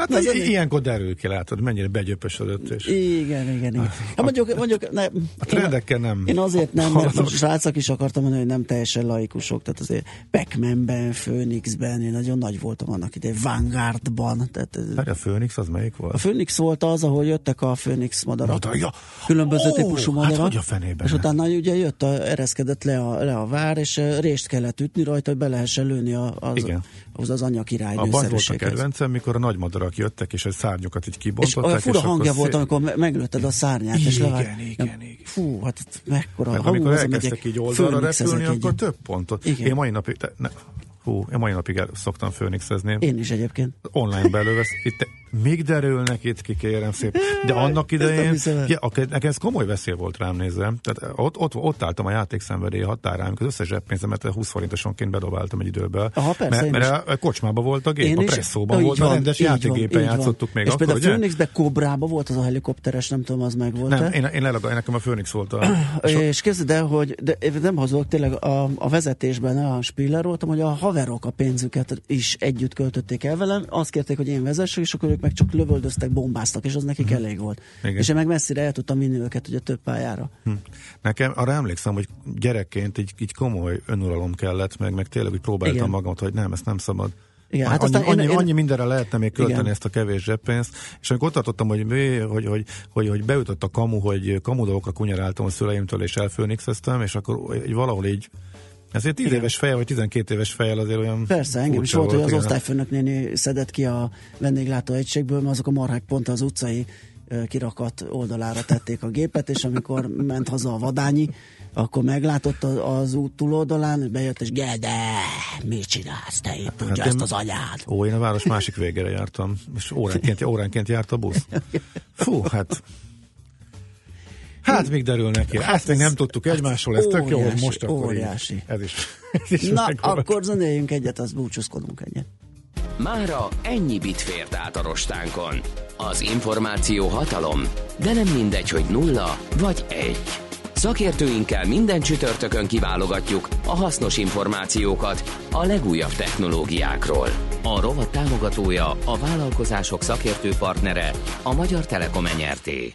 Hát 0.00 0.14
ez 0.14 0.26
az 0.26 0.34
ilyenkor 0.34 0.80
derül 0.80 1.16
ki, 1.16 1.28
látod, 1.28 1.60
mennyire 1.60 1.88
begyöpösödött. 1.88 2.70
És 2.70 2.86
Igen, 2.86 3.48
igen, 3.48 3.74
igen. 3.74 3.88
Hát 4.16 4.22
mondjuk, 4.22 4.56
mondjuk 4.56 4.90
ne, 4.90 5.04
a 5.38 5.44
trendekkel 5.44 5.98
nem. 5.98 6.22
Én 6.26 6.38
azért 6.38 6.72
nem, 6.72 6.92
mert 6.92 7.18
a 7.18 7.26
srácok 7.26 7.76
is 7.76 7.88
akartam 7.88 8.22
mondani, 8.22 8.42
hogy 8.42 8.52
nem 8.52 8.64
teljesen 8.64 9.06
laikusok, 9.06 9.62
tehát 9.62 9.80
azért 9.80 10.06
Pac-Man-ben, 10.30 11.10
Phoenixben, 11.10 12.02
én 12.02 12.10
nagyon 12.10 12.38
nagy 12.38 12.60
voltam 12.60 12.92
annak 12.92 13.16
idején, 13.16 13.36
Vanguardban, 13.42 14.48
tehát 14.52 14.78
Várj, 14.94 15.10
a 15.10 15.14
Phoenix 15.14 15.58
az 15.58 15.68
melyik 15.68 15.96
volt? 15.96 16.14
a 16.14 16.16
Phoenix 16.16 16.56
volt 16.56 16.82
az, 16.82 17.04
ahol 17.04 17.24
jöttek 17.24 17.62
a 17.62 17.72
Phoenix 17.72 18.24
madarak. 18.24 18.52
Madar, 18.52 18.76
ja. 18.76 18.92
Különböző 19.26 19.68
Ó, 19.68 19.72
típusú 19.72 20.12
hát 20.14 20.22
madarak. 20.22 20.46
hogy 20.46 20.56
a 20.56 20.62
fenében 20.62 21.06
És 21.06 21.12
utána 21.12 21.44
ugye 21.44 21.76
jött, 21.76 22.02
a, 22.02 22.28
ereszkedett 22.28 22.84
le 22.84 22.98
a, 23.00 23.24
le 23.24 23.36
a 23.36 23.46
vár, 23.46 23.78
és 23.78 23.98
eh, 23.98 24.18
részt 24.20 24.46
kellett 24.46 24.80
ütni 24.80 25.02
rajta, 25.02 25.30
hogy 25.30 25.38
be 25.38 25.48
lehessen 25.48 25.86
lőni 25.86 26.14
a, 26.14 26.34
az, 26.38 26.56
Igen. 26.56 26.82
az, 27.12 27.30
az 27.30 27.42
anyakirálynő 27.42 28.00
Abban 28.00 28.28
volt 28.30 28.48
a 28.48 28.54
kedvencem, 28.54 29.10
mikor 29.10 29.36
a 29.36 29.38
nagy 29.38 29.56
madarak 29.56 29.89
jöttek, 29.96 30.32
és 30.32 30.44
a 30.44 30.52
szárnyokat 30.52 31.06
így 31.06 31.14
És 31.14 31.22
kibontották. 31.22 31.64
olyan 31.64 31.80
fura 31.80 31.98
és 31.98 32.04
hangja 32.04 32.32
volt, 32.32 32.54
amikor 32.54 32.80
me- 32.80 32.96
meglőtted 32.96 33.44
a 33.44 33.50
szárnyát, 33.50 33.98
és 33.98 34.16
Igen, 34.16 34.30
levág... 34.30 34.58
igen, 34.58 34.60
igen. 35.00 35.02
Fú, 35.24 35.62
hát 35.62 36.02
mekkora 36.04 36.50
Meg 36.50 36.60
hangú, 36.60 36.76
amikor 36.76 36.98
elkezdtek 36.98 37.44
így 37.44 37.58
oldalra 37.58 37.98
repülni, 38.00 38.44
akkor 38.44 38.74
több 38.74 38.96
pontot. 39.02 39.44
Igen. 39.44 39.66
Én 39.66 39.74
mai 39.74 39.90
napig, 39.90 40.16
ne, 40.36 40.48
hú, 41.02 41.24
én 41.32 41.38
mai 41.38 41.52
napig 41.52 41.76
el, 41.76 41.88
szoktam 41.92 42.30
főnixezni. 42.30 42.96
Én 43.00 43.18
is 43.18 43.30
egyébként. 43.30 43.74
Online 43.92 44.28
belővesz. 44.28 44.70
Itt 44.82 45.08
még 45.42 45.62
derülnek 45.62 46.24
itt 46.24 46.40
ki, 46.40 46.56
kérem 46.56 46.92
szépen. 46.92 47.22
De 47.46 47.52
annak 47.52 47.92
idején, 47.92 48.36
ja, 48.66 48.78
nekem 48.94 49.30
ez 49.30 49.36
komoly 49.36 49.66
veszély 49.66 49.94
volt 49.94 50.16
rám 50.18 50.36
nézve. 50.36 50.72
Tehát 50.82 51.12
ott, 51.16 51.36
ott, 51.36 51.54
ott 51.54 51.82
álltam 51.82 52.06
a 52.06 52.10
játékszenvedély 52.10 52.82
határán, 52.82 53.26
amikor 53.26 53.46
az 53.46 53.52
összes 53.52 53.68
zseppénzemet 53.68 54.22
20 54.22 54.50
forintosonként 54.50 55.10
bedobáltam 55.10 55.60
egy 55.60 55.66
időbe. 55.66 56.10
Aha, 56.14 56.32
persze, 56.32 56.64
én 56.64 56.70
mert, 56.70 56.90
mert 56.90 57.08
a 57.08 57.16
kocsmában 57.16 57.64
volt 57.64 57.86
a 57.86 57.92
gép, 57.92 58.18
a 58.18 58.22
presszóban 58.22 58.82
volt, 58.82 58.98
van, 58.98 59.12
rendes 59.12 59.40
így 59.40 59.46
van, 59.46 59.56
játékgépen 59.56 60.00
így 60.00 60.06
van. 60.06 60.16
játszottuk 60.16 60.52
még 60.52 60.66
És 60.66 60.72
akkor, 60.72 60.86
például 60.86 60.98
ugye? 60.98 61.08
Phoenixbe 61.08 61.48
Cobrába 61.52 62.06
volt 62.06 62.28
az 62.28 62.36
a 62.36 62.42
helikopteres, 62.42 63.08
nem 63.08 63.22
tudom, 63.22 63.42
az 63.42 63.54
meg 63.54 63.76
volt 63.76 63.90
Nem, 63.90 64.12
én, 64.12 64.24
én 64.24 64.42
lelag, 64.42 64.62
nekem 64.62 64.94
a 64.94 64.98
Phoenix 64.98 65.30
volt 65.30 65.52
a... 65.52 65.64
És 66.08 66.40
képzeld 66.40 66.70
el, 66.70 66.84
hogy 66.84 67.14
de 67.22 67.32
én 67.32 67.52
nem 67.62 67.76
hazudok, 67.76 68.08
tényleg 68.08 68.44
a, 68.44 68.70
a 68.74 68.88
vezetésben 68.88 69.64
a 69.64 69.82
Spiller 69.82 70.24
voltam, 70.24 70.48
hogy 70.48 70.60
a 70.60 70.68
haverok 70.90 71.24
a 71.24 71.30
pénzüket 71.30 72.02
is 72.06 72.36
együtt 72.38 72.74
költötték 72.74 73.24
el 73.24 73.36
velem, 73.36 73.64
azt 73.68 73.90
kérték, 73.90 74.16
hogy 74.16 74.28
én 74.28 74.42
vezessek, 74.42 74.84
és 74.84 74.94
akkor 74.94 75.10
ők 75.10 75.20
meg 75.20 75.32
csak 75.32 75.52
lövöldöztek, 75.52 76.10
bombáztak, 76.10 76.64
és 76.64 76.74
az 76.74 76.84
nekik 76.84 77.10
elég 77.10 77.38
volt. 77.38 77.58
Mhm. 77.58 77.88
Igen. 77.88 78.00
És 78.00 78.08
én 78.08 78.14
meg 78.14 78.26
messzire 78.26 78.62
el 78.62 78.72
tudtam 78.72 78.98
vinni 78.98 79.18
őket 79.18 79.48
ugye 79.48 79.58
több 79.58 79.78
pályára. 79.84 80.30
Hm. 80.44 80.52
Nekem 81.02 81.32
arra 81.34 81.52
emlékszem, 81.52 81.94
hogy 81.94 82.08
gyerekként 82.36 82.98
így, 82.98 83.12
így 83.18 83.34
komoly 83.34 83.80
önuralom 83.86 84.34
kellett, 84.34 84.78
meg, 84.78 84.94
meg 84.94 85.06
tényleg 85.06 85.32
úgy 85.32 85.40
próbáltam 85.40 85.76
Igen. 85.76 85.88
magamat, 85.88 86.18
hogy 86.18 86.32
nem, 86.34 86.52
ezt 86.52 86.64
nem 86.64 86.78
szabad. 86.78 87.10
Igen, 87.50 87.66
annyi, 87.66 87.74
hát 87.74 87.82
aztán 87.82 88.02
annyi, 88.02 88.22
én- 88.22 88.30
én- 88.30 88.36
annyi 88.36 88.52
mindenre 88.52 88.84
lehetne 88.84 89.18
még 89.18 89.32
költeni 89.32 89.58
Igen. 89.58 89.72
ezt 89.72 89.84
a 89.84 89.88
kevés 89.88 90.22
zseppénzt, 90.22 90.76
és 91.00 91.10
amikor 91.10 91.28
ott 91.28 91.34
tartottam, 91.34 91.68
hogy, 91.68 91.86
hogy, 92.28 92.46
hogy, 92.46 92.64
hogy, 92.90 93.08
hogy 93.08 93.24
beütött 93.24 93.62
a 93.62 93.68
kamu, 93.68 93.98
hogy 93.98 94.40
kamu 94.42 94.64
dolgokra 94.64 94.92
kunyaráltam 94.92 95.46
a 95.46 95.50
szüleimtől, 95.50 96.02
és 96.02 96.16
elfőnixeztem, 96.16 97.02
és 97.02 97.14
akkor 97.14 97.62
valahol 97.72 98.06
így 98.06 98.30
ezért 98.92 99.14
10 99.14 99.26
Igen. 99.26 99.38
éves 99.38 99.56
fejjel, 99.56 99.76
vagy 99.76 99.86
12 99.86 100.34
éves 100.34 100.52
fejjel 100.52 100.78
azért 100.78 100.98
olyan 100.98 101.26
Persze, 101.26 101.60
engem 101.60 101.82
is 101.82 101.92
volt, 101.92 102.10
hogy 102.10 102.22
az 102.22 102.32
osztályfőnök 102.32 102.90
néni 102.90 103.36
szedett 103.36 103.70
ki 103.70 103.84
a 103.84 104.10
vendéglátó 104.38 104.94
egységből, 104.94 105.40
mert 105.40 105.52
azok 105.52 105.66
a 105.66 105.70
marhák 105.70 106.02
pont 106.06 106.28
az 106.28 106.40
utcai 106.40 106.86
kirakat 107.48 108.04
oldalára 108.08 108.64
tették 108.64 109.02
a 109.02 109.08
gépet, 109.08 109.48
és 109.48 109.64
amikor 109.64 110.06
ment 110.06 110.48
haza 110.48 110.74
a 110.74 110.78
vadányi, 110.78 111.28
akkor 111.72 112.02
meglátott 112.02 112.64
az, 112.64 113.14
út 113.14 113.32
túloldalán, 113.32 114.08
bejött, 114.12 114.40
és 114.40 114.52
Gede, 114.52 114.98
mit 115.64 115.84
csinálsz 115.84 116.40
te 116.40 116.56
itt, 116.56 116.88
Hát 116.88 116.98
ezt 116.98 117.20
az 117.20 117.32
anyád. 117.32 117.84
Ó, 117.88 118.06
én 118.06 118.12
a 118.12 118.18
város 118.18 118.44
másik 118.44 118.76
végére 118.76 119.10
jártam, 119.10 119.56
és 119.76 119.90
óránként, 119.90 120.42
óránként 120.42 120.88
járt 120.88 121.12
a 121.12 121.16
busz. 121.16 121.46
Fú, 122.14 122.42
hát... 122.42 122.82
Hát 124.74 124.90
még 124.90 125.04
derül 125.04 125.30
neki. 125.30 125.62
Hát 125.62 125.74
ezt 125.74 125.88
még 125.88 125.96
nem 125.96 126.14
tudtuk 126.14 126.46
egymásról, 126.46 126.96
ez 126.96 127.04
tök 127.04 127.28
jó, 127.28 127.36
hogy 127.36 127.46
óriási, 127.46 127.64
most 127.64 127.82
akkor 127.82 127.96
így. 127.96 128.04
óriási. 128.04 128.62
Ez 128.66 128.82
is, 128.82 128.94
ez 129.50 129.62
is 129.62 129.68
Na, 129.68 129.88
akkor 130.00 130.42
zenéljünk 130.42 130.90
egyet, 130.90 131.18
az 131.18 131.32
búcsúzkodunk 131.32 132.00
egyet. 132.04 132.26
Mára 132.96 133.48
ennyi 133.62 133.98
bit 133.98 134.20
fért 134.20 134.54
át 134.54 134.76
a 134.76 134.82
rostánkon. 134.82 135.60
Az 135.96 136.20
információ 136.20 137.08
hatalom, 137.08 137.62
de 137.96 138.12
nem 138.12 138.26
mindegy, 138.26 138.68
hogy 138.68 138.84
nulla 138.90 139.38
vagy 139.58 139.84
egy. 139.88 140.40
Szakértőinkkel 140.80 141.66
minden 141.66 142.00
csütörtökön 142.00 142.66
kiválogatjuk 142.66 143.48
a 143.66 143.76
hasznos 143.76 144.16
információkat 144.16 145.40
a 145.50 145.64
legújabb 145.64 146.12
technológiákról. 146.12 147.28
A 147.62 147.80
rovat 147.80 148.10
támogatója, 148.10 148.96
a 149.04 149.18
vállalkozások 149.18 150.02
szakértő 150.02 150.50
partnere, 150.58 151.10
a 151.42 151.54
Magyar 151.54 151.86
Telekom 151.86 152.26
enyerté. 152.26 152.94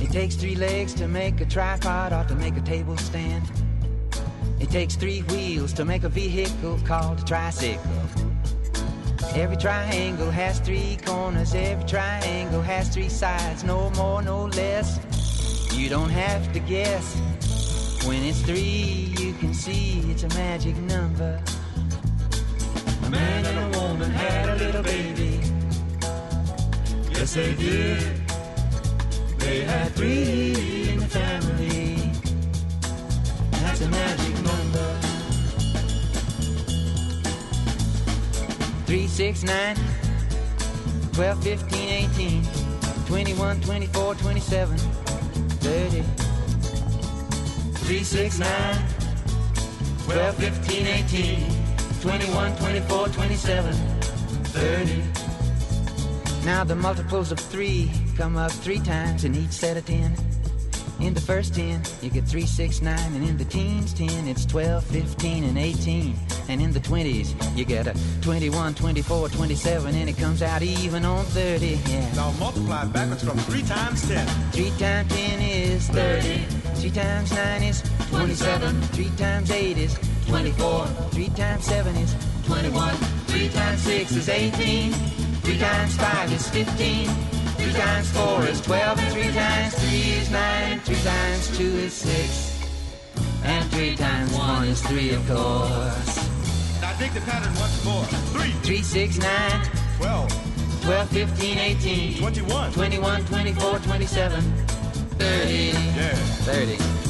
It 0.00 0.10
takes 0.10 0.34
three 0.36 0.54
legs 0.54 0.92
to 0.94 1.08
make 1.08 1.40
a 1.40 1.46
tripod 1.46 2.12
or 2.12 2.24
to 2.28 2.34
make 2.34 2.56
a 2.56 2.60
table 2.60 2.96
stand. 2.98 3.50
It 4.60 4.70
takes 4.70 4.94
three 4.94 5.22
wheels 5.22 5.72
to 5.74 5.84
make 5.84 6.04
a 6.04 6.08
vehicle 6.08 6.78
called 6.84 7.20
a 7.20 7.24
tricycle. 7.24 7.90
Every 9.34 9.56
triangle 9.56 10.30
has 10.30 10.60
three 10.60 10.98
corners, 11.04 11.54
every 11.54 11.86
triangle 11.86 12.62
has 12.62 12.88
three 12.88 13.08
sides, 13.08 13.64
no 13.64 13.90
more, 13.90 14.22
no 14.22 14.46
less. 14.46 14.98
You 15.74 15.88
don't 15.88 16.10
have 16.10 16.52
to 16.52 16.60
guess. 16.60 17.16
When 18.06 18.22
it's 18.22 18.40
three, 18.42 19.14
you 19.18 19.34
can 19.34 19.52
see 19.52 20.00
it's 20.10 20.22
a 20.22 20.28
magic 20.28 20.76
number. 20.76 21.42
A 23.04 23.10
man 23.10 23.44
and 23.44 23.74
a 23.74 23.78
woman 23.78 24.10
had 24.10 24.48
a 24.48 24.56
little 24.56 24.82
baby. 24.82 25.40
Yes, 27.12 27.34
they 27.34 27.54
did. 27.54 28.15
They 29.46 29.60
had 29.60 29.92
three 29.94 30.90
in 30.90 30.98
the 30.98 31.06
family. 31.06 32.10
That's 33.52 33.80
a 33.80 33.88
magic 33.88 34.34
number. 34.42 34.98
Three, 38.86 39.06
six, 39.06 39.44
nine, 39.44 39.76
12, 41.12 41.44
15, 41.44 41.88
18, 41.88 42.42
21, 43.06 43.60
24, 43.60 44.14
27, 44.16 44.78
30. 44.78 46.02
Three, 47.86 48.02
six, 48.02 48.40
nine, 48.40 48.82
12, 50.06 50.34
15, 50.34 50.86
18, 50.88 52.00
21, 52.00 52.56
24, 52.56 53.08
27, 53.10 53.74
30. 54.42 55.02
Now 56.44 56.64
the 56.64 56.74
multiples 56.74 57.30
of 57.30 57.38
three 57.38 57.92
come 58.16 58.36
up 58.36 58.50
three 58.50 58.80
times 58.80 59.24
in 59.24 59.34
each 59.34 59.50
set 59.50 59.76
of 59.76 59.84
ten. 59.84 60.12
In 61.00 61.12
the 61.12 61.20
first 61.20 61.54
ten, 61.54 61.82
you 62.00 62.08
get 62.08 62.24
three, 62.24 62.46
six, 62.46 62.80
nine, 62.80 63.14
and 63.14 63.22
in 63.22 63.36
the 63.36 63.44
teens, 63.44 63.92
ten, 63.92 64.26
it's 64.26 64.46
12, 64.46 64.82
15, 64.84 65.44
and 65.44 65.58
18. 65.58 66.16
And 66.48 66.62
in 66.62 66.72
the 66.72 66.80
twenties, 66.80 67.34
you 67.54 67.66
get 67.66 67.86
a 67.86 67.94
21, 68.22 68.74
24, 68.74 69.28
27, 69.28 69.94
and 69.94 70.08
it 70.08 70.16
comes 70.16 70.40
out 70.40 70.62
even 70.62 71.04
on 71.04 71.24
30. 71.26 71.66
Yeah. 71.66 72.14
Now 72.14 72.30
multiply 72.38 72.86
backwards 72.86 73.24
from 73.24 73.36
3 73.36 73.62
times 73.64 74.08
10. 74.08 74.26
3 74.52 74.70
times 74.78 75.14
10 75.14 75.40
is 75.42 75.88
30. 75.88 76.38
3 76.80 76.90
times 76.90 77.32
9 77.32 77.62
is 77.62 77.82
27. 78.08 78.80
3 78.80 79.10
times 79.16 79.50
8 79.50 79.78
is 79.78 79.98
24. 80.28 80.86
3 80.86 81.28
times 81.28 81.64
7 81.64 81.96
is 81.96 82.16
21. 82.46 82.94
3 82.94 83.48
times 83.50 83.82
6 83.82 84.12
is 84.12 84.28
18. 84.30 84.92
3 84.92 85.58
times 85.58 85.96
5 85.96 86.32
is 86.32 86.48
15. 86.48 87.35
3 87.66 87.74
times 87.82 88.10
four 88.12 88.44
is 88.44 88.60
twelve, 88.60 88.96
and 88.96 89.12
three 89.12 89.32
times 89.32 89.74
three 89.74 90.12
is 90.20 90.30
nine, 90.30 90.78
three 90.80 91.02
times 91.02 91.58
two 91.58 91.64
is 91.64 91.92
six, 91.92 92.62
and 93.42 93.68
three 93.72 93.96
times 93.96 94.32
one 94.34 94.68
is 94.68 94.80
three, 94.82 95.10
of 95.10 95.26
course. 95.26 96.16
Now 96.80 96.96
dig 96.96 97.12
the 97.12 97.20
pattern 97.22 97.52
once 97.56 97.84
more. 97.84 98.04
Three. 98.38 98.52
Three, 98.62 98.82
six, 98.82 99.18
nine, 99.18 99.66
Twelve. 99.98 100.30
12, 100.82 101.08
15, 101.08 101.58
18, 101.58 102.18
21. 102.18 102.72
21, 102.72 103.24
24, 103.24 103.78
27, 103.80 104.40
30, 105.18 105.54
Yeah. 105.54 106.14
30. 106.46 107.05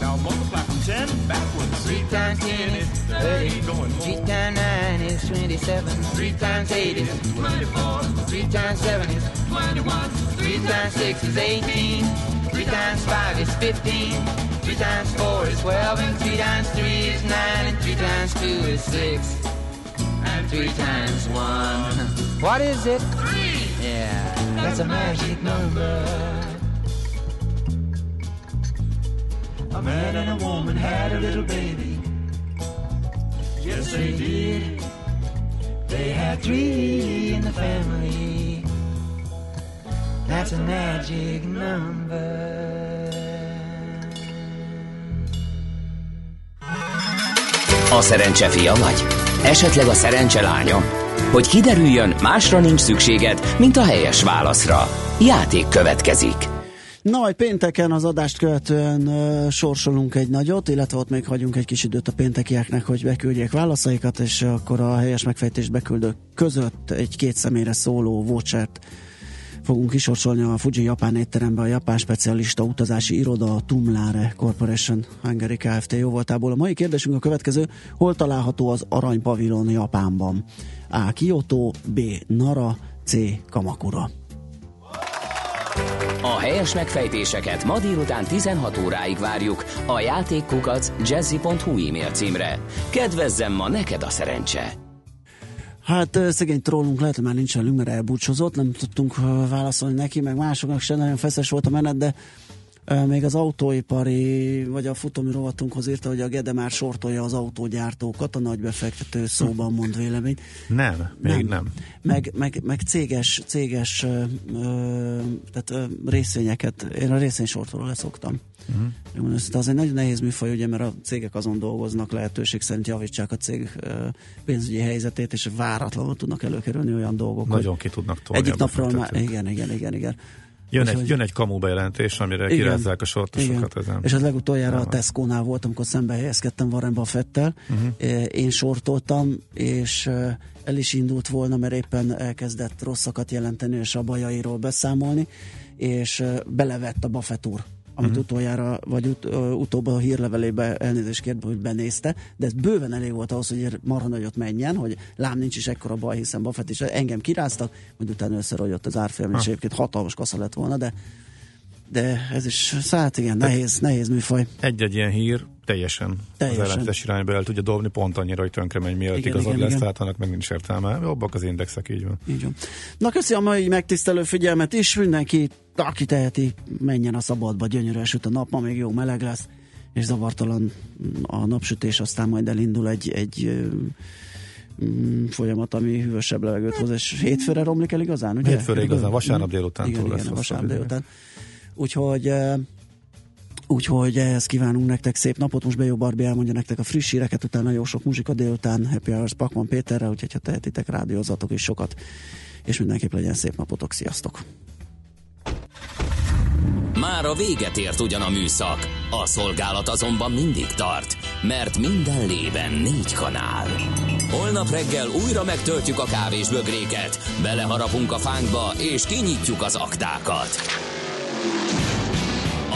Now 0.00 0.16
multiply 0.16 0.62
from 0.62 0.78
ten 0.80 1.08
backwards. 1.28 1.84
Three 1.86 2.04
times 2.10 2.38
ten 2.40 2.74
is 2.74 2.88
thirty. 3.10 3.60
Going 3.66 3.90
Three 4.00 4.16
more. 4.16 4.26
times 4.26 4.56
nine 4.56 5.00
is 5.02 5.28
twenty-seven. 5.28 5.94
Three 6.16 6.32
times 6.32 6.72
eight 6.72 6.96
is 6.96 7.08
twenty-four. 7.34 8.02
Three 8.28 8.46
times 8.48 8.80
seven 8.80 9.08
is 9.10 9.24
twenty-one. 9.48 10.10
Three 10.40 10.58
times 10.66 10.94
six 10.94 11.22
is 11.24 11.36
eighteen. 11.36 12.04
Three 12.50 12.64
times 12.64 13.04
five 13.04 13.38
is 13.38 13.54
fifteen. 13.56 14.12
Three 14.62 14.74
times 14.76 15.14
four 15.14 15.46
is 15.46 15.60
twelve, 15.60 15.98
and 16.00 16.16
three 16.18 16.36
times 16.36 16.68
three 16.70 17.08
is 17.14 17.22
nine, 17.24 17.66
and 17.68 17.78
three 17.80 17.94
times 17.96 18.34
two 18.34 18.58
is 18.74 18.82
six, 18.82 19.36
and 20.24 20.48
three 20.48 20.68
times 20.68 21.28
one. 21.28 21.94
What 22.40 22.62
is 22.62 22.86
it? 22.86 23.00
Three. 23.20 23.68
Yeah, 23.86 24.34
that's 24.56 24.78
a 24.78 24.84
magic 24.86 25.42
number. 25.42 26.49
A 29.72 29.82
man 29.82 30.16
and 30.16 30.42
a 30.42 30.44
woman 30.44 30.76
had 30.76 31.12
a 31.12 31.20
little 31.20 31.42
baby. 31.42 32.00
Yes, 33.62 33.92
they 33.92 34.12
did. 34.16 34.82
They 35.88 36.10
had 36.10 36.40
three 36.40 37.34
in 37.34 37.40
the 37.40 37.52
family. 37.52 38.64
That's 40.28 40.52
a 40.52 40.58
magic 40.58 41.44
number. 41.44 43.08
A 47.92 48.00
szerencse 48.00 48.48
fia 48.48 48.74
vagy? 48.74 49.06
Esetleg 49.44 49.86
a 49.86 49.94
szerencse 49.94 50.40
lánya? 50.40 50.82
Hogy 51.32 51.48
kiderüljön, 51.48 52.14
másra 52.22 52.58
nincs 52.58 52.80
szükséged, 52.80 53.40
mint 53.58 53.76
a 53.76 53.84
helyes 53.84 54.22
válaszra. 54.22 54.88
Játék 55.20 55.68
következik. 55.68 56.59
Na, 57.02 57.18
majd 57.18 57.34
pénteken 57.34 57.92
az 57.92 58.04
adást 58.04 58.38
követően 58.38 59.08
uh, 59.08 59.50
sorsolunk 59.50 60.14
egy 60.14 60.28
nagyot, 60.28 60.68
illetve 60.68 60.98
ott 60.98 61.08
még 61.08 61.26
hagyunk 61.26 61.56
egy 61.56 61.64
kis 61.64 61.84
időt 61.84 62.08
a 62.08 62.12
péntekieknek, 62.12 62.84
hogy 62.84 63.04
beküldjék 63.04 63.50
válaszaikat, 63.50 64.18
és 64.18 64.42
akkor 64.42 64.80
a 64.80 64.96
helyes 64.96 65.22
megfejtést 65.22 65.70
beküldők 65.70 66.16
között 66.34 66.90
egy 66.90 67.16
két 67.16 67.36
személyre 67.36 67.72
szóló 67.72 68.22
vouchert 68.22 68.78
fogunk 69.62 69.90
kisorsolni 69.90 70.42
a 70.42 70.56
Fuji 70.56 70.82
Japán 70.82 71.16
étterembe 71.16 71.62
a 71.62 71.66
japán 71.66 71.98
specialista 71.98 72.62
utazási 72.62 73.18
iroda 73.18 73.54
a 73.54 73.60
Tumlare 73.66 74.32
Corporation 74.36 75.04
Hungary 75.22 75.56
Kft. 75.56 75.92
jóvoltából. 75.92 76.52
A 76.52 76.56
mai 76.56 76.74
kérdésünk 76.74 77.14
a 77.16 77.18
következő, 77.18 77.68
hol 77.96 78.14
található 78.14 78.68
az 78.68 78.84
Arany 78.88 79.22
Pavilon 79.22 79.70
Japánban? 79.70 80.44
A. 80.90 81.12
Kyoto, 81.12 81.70
B. 81.86 82.00
Nara, 82.26 82.76
C. 83.04 83.16
Kamakura. 83.50 84.19
A 86.22 86.38
helyes 86.38 86.74
megfejtéseket 86.74 87.64
ma 87.64 87.78
délután 87.78 88.24
16 88.24 88.78
óráig 88.78 89.18
várjuk 89.18 89.64
a 89.86 90.00
játékkukac 90.00 90.92
jazzy.hu 91.04 91.70
e-mail 91.70 92.10
címre. 92.10 92.58
Kedvezzem 92.90 93.52
ma 93.52 93.68
neked 93.68 94.02
a 94.02 94.10
szerencse! 94.10 94.72
Hát 95.84 96.18
szegény 96.28 96.62
trollunk 96.62 97.00
lehet, 97.00 97.14
hogy 97.14 97.24
már 97.24 97.34
nincs 97.34 97.54
velünk, 97.54 97.76
mert 97.76 97.88
elbúcsúzott, 97.88 98.56
nem 98.56 98.72
tudtunk 98.72 99.14
válaszolni 99.48 99.94
neki, 99.94 100.20
meg 100.20 100.36
másoknak 100.36 100.80
sem 100.80 100.98
nagyon 100.98 101.16
feszes 101.16 101.50
volt 101.50 101.66
a 101.66 101.70
menet, 101.70 101.96
de 101.96 102.14
még 103.06 103.24
az 103.24 103.34
autóipari, 103.34 104.64
vagy 104.64 104.86
a 104.86 104.94
futómi 104.94 105.32
rovatunkhoz 105.32 105.88
írta, 105.88 106.08
hogy 106.08 106.20
a 106.20 106.28
Gede 106.28 106.52
már 106.52 106.70
sortolja 106.70 107.22
az 107.22 107.32
autógyártókat, 107.32 108.36
a 108.36 108.38
nagybefektető 108.38 109.26
szóban 109.26 109.72
mond 109.72 109.96
véleményt. 109.96 110.40
Nem, 110.68 111.10
még 111.22 111.32
nem. 111.32 111.46
nem. 111.46 111.72
Meg, 112.02 112.32
meg, 112.36 112.60
meg 112.64 112.80
céges, 112.80 113.42
céges 113.46 114.02
ö, 114.02 114.24
ö, 114.54 115.20
tehát, 115.52 115.70
ö, 115.70 115.84
részvényeket, 116.06 116.82
én 116.82 117.12
a 117.12 117.18
részvénysortoló 117.18 117.84
leszoktam. 117.84 118.40
Uh-huh. 119.14 119.34
De 119.50 119.58
az 119.58 119.68
egy 119.68 119.74
nagyon 119.74 119.94
nehéz 119.94 120.20
műfaj, 120.20 120.50
ugye, 120.50 120.66
mert 120.66 120.82
a 120.82 120.92
cégek 121.02 121.34
azon 121.34 121.58
dolgoznak, 121.58 122.12
lehetőség 122.12 122.60
szerint 122.60 122.86
javítsák 122.86 123.32
a 123.32 123.36
cég 123.36 123.70
ö, 123.80 124.08
pénzügyi 124.44 124.78
helyzetét, 124.78 125.32
és 125.32 125.48
váratlanul 125.56 126.16
tudnak 126.16 126.42
előkerülni 126.42 126.94
olyan 126.94 127.16
dolgok. 127.16 127.48
Nagyon 127.48 127.76
ki 127.76 127.88
tudnak 127.88 128.22
tolni 128.22 128.42
Egyik 128.42 128.58
napról 128.58 128.90
már, 128.90 129.14
igen, 129.14 129.48
igen, 129.48 129.72
igen, 129.72 129.94
igen. 129.94 130.16
Jön 130.70 130.88
egy, 130.88 131.08
jön 131.08 131.20
egy 131.20 131.32
kamu 131.32 131.58
bejelentés, 131.58 132.20
amire 132.20 132.44
Igen. 132.44 132.56
kirázzák 132.56 133.02
a 133.02 133.04
sortosokat 133.04 133.56
Igen. 133.56 133.82
ezen. 133.82 134.00
És 134.02 134.12
az 134.12 134.22
legutoljára 134.22 134.80
a. 134.80 134.86
Tesco-nál 134.86 135.42
volt, 135.42 135.64
amikor 135.64 135.86
szembe 135.86 136.14
helyezkedtem 136.14 136.72
Warren 136.72 136.94
Buffettel. 136.94 137.54
Mhm. 137.68 137.78
Uh-huh. 138.00 138.24
Én 138.30 138.50
sortoltam, 138.50 139.36
és 139.54 140.10
el 140.64 140.76
is 140.76 140.92
indult 140.92 141.28
volna, 141.28 141.56
mert 141.56 141.72
éppen 141.72 142.18
elkezdett 142.18 142.82
rosszakat 142.82 143.30
jelenteni, 143.30 143.76
és 143.76 143.94
a 143.94 144.02
bajairól 144.02 144.56
beszámolni, 144.56 145.26
és 145.76 146.24
belevett 146.46 147.04
a 147.04 147.08
Buffett 147.08 147.46
úr 147.46 147.64
amit 148.00 148.16
uh-huh. 148.16 148.24
utoljára, 148.24 148.78
vagy 148.84 149.06
ut- 149.06 149.34
utóbb 149.54 149.86
a 149.86 149.98
hírlevelébe 149.98 150.76
elnézést 150.76 151.22
kért, 151.22 151.44
hogy 151.44 151.56
benézte, 151.56 152.14
de 152.36 152.46
ez 152.46 152.52
bőven 152.52 152.92
elég 152.92 153.12
volt 153.12 153.32
ahhoz, 153.32 153.48
hogy 153.48 153.78
marha 153.82 154.08
nagyot 154.08 154.36
menjen, 154.36 154.76
hogy 154.76 154.96
lám 155.16 155.38
nincs 155.38 155.56
is 155.56 155.66
ekkora 155.66 155.94
baj, 155.94 156.16
hiszen 156.16 156.42
Buffett 156.42 156.70
is 156.70 156.80
engem 156.80 157.20
kiráztak, 157.20 157.72
majd 157.98 158.10
utána 158.10 158.36
összerogyott 158.36 158.86
az 158.86 158.96
árfolyam, 158.96 159.34
és 159.34 159.46
egyébként 159.46 159.72
hatalmas 159.72 160.14
kasza 160.14 160.38
lett 160.38 160.54
volna, 160.54 160.76
de 160.76 160.92
de 161.92 162.28
ez 162.32 162.46
is, 162.46 162.74
hát 162.90 163.18
igen, 163.18 163.36
nehéz, 163.36 163.78
nehéz 163.78 164.08
műfaj. 164.08 164.46
Egy-egy 164.60 164.94
ilyen 164.94 165.10
hír 165.10 165.46
teljesen, 165.70 166.16
Teljesen. 166.36 166.64
az 166.64 166.70
ellentétes 166.70 167.04
irányba 167.04 167.32
el 167.32 167.42
tudja 167.42 167.62
dobni, 167.62 167.88
pont 167.88 168.18
annyira, 168.18 168.40
hogy 168.40 168.50
tönkre 168.50 168.80
megy, 168.80 168.96
mielőtt 168.96 169.18
Igen, 169.18 169.32
igazad 169.32 169.48
igen, 169.48 169.58
lesz, 169.58 169.68
igen. 169.68 169.80
tehát 169.80 169.98
annak 169.98 170.16
meg 170.16 170.30
nincs 170.30 170.50
értelme. 170.50 170.98
Jobbak 171.02 171.34
az 171.34 171.42
indexek, 171.42 171.88
így 171.88 172.04
van. 172.04 172.18
Így 172.28 172.42
van. 172.42 172.54
Na 172.98 173.10
köszi 173.10 173.34
a 173.34 173.40
mai 173.40 173.68
megtisztelő 173.68 174.22
figyelmet 174.22 174.72
is, 174.72 174.96
mindenki, 174.96 175.48
aki 175.76 176.04
teheti, 176.04 176.54
menjen 176.78 177.14
a 177.14 177.20
szabadba, 177.20 177.66
gyönyörűen 177.66 178.04
süt 178.04 178.26
a 178.26 178.30
nap, 178.30 178.50
ma 178.50 178.60
még 178.60 178.76
jó 178.76 178.90
meleg 178.90 179.22
lesz, 179.22 179.48
és 179.92 180.04
zavartalan 180.04 180.72
a 181.22 181.46
napsütés, 181.46 182.00
aztán 182.00 182.28
majd 182.28 182.48
elindul 182.48 182.88
egy, 182.88 183.10
egy 183.10 183.66
mm, 184.84 185.26
folyamat, 185.26 185.74
ami 185.74 186.00
hűvösebb 186.00 186.42
levegőt 186.42 186.76
hoz, 186.76 186.90
és 186.90 187.20
hétfőre 187.20 187.62
romlik 187.62 187.92
el 187.92 188.00
igazán, 188.00 188.36
ugye? 188.36 188.50
Hétfőre 188.50 188.82
igazán, 188.82 189.10
vasárnap 189.10 189.50
délutántól 189.50 189.98
igen, 189.98 190.10
lesz 190.10 190.20
igen, 190.20 190.36
hosszabb 190.36 190.56
vasárnap 190.56 190.76
délután. 190.76 191.04
Úgyhogy 191.74 192.32
Úgyhogy 193.72 194.18
ehhez 194.18 194.46
kívánunk 194.46 194.86
nektek 194.86 195.16
szép 195.16 195.36
napot, 195.36 195.64
most 195.64 195.76
Bejó 195.76 195.96
Barbi 195.96 196.24
elmondja 196.24 196.52
nektek 196.52 196.78
a 196.78 196.82
friss 196.82 197.10
híreket, 197.10 197.44
utána 197.44 197.70
jó 197.70 197.84
sok 197.84 198.04
muzsika 198.04 198.34
délután, 198.34 198.86
Happy 198.86 199.10
Hours 199.10 199.32
Pakman 199.32 199.66
Péterrel, 199.68 200.10
úgyhogy 200.10 200.32
ha 200.32 200.38
tehetitek, 200.38 200.88
rádiózatok 200.88 201.50
is 201.50 201.62
sokat, 201.62 201.94
és 202.64 202.78
mindenképp 202.78 203.12
legyen 203.12 203.34
szép 203.34 203.56
napotok, 203.56 203.92
sziasztok! 203.92 204.40
Már 207.00 207.24
a 207.24 207.34
véget 207.34 207.76
ért 207.76 208.00
ugyan 208.00 208.22
a 208.22 208.28
műszak, 208.28 208.78
a 209.10 209.26
szolgálat 209.26 209.88
azonban 209.88 210.32
mindig 210.32 210.66
tart, 210.66 211.16
mert 211.42 211.78
minden 211.78 212.26
lében 212.26 212.72
négy 212.72 213.12
kanál. 213.12 213.68
Holnap 214.30 214.70
reggel 214.70 215.08
újra 215.26 215.44
megtöltjük 215.44 215.98
a 215.98 216.04
kávés 216.04 216.48
bögréket, 216.48 217.18
beleharapunk 217.42 218.12
a 218.12 218.18
fánkba 218.18 218.72
és 218.78 219.06
kinyitjuk 219.06 219.62
az 219.62 219.74
aktákat. 219.74 220.80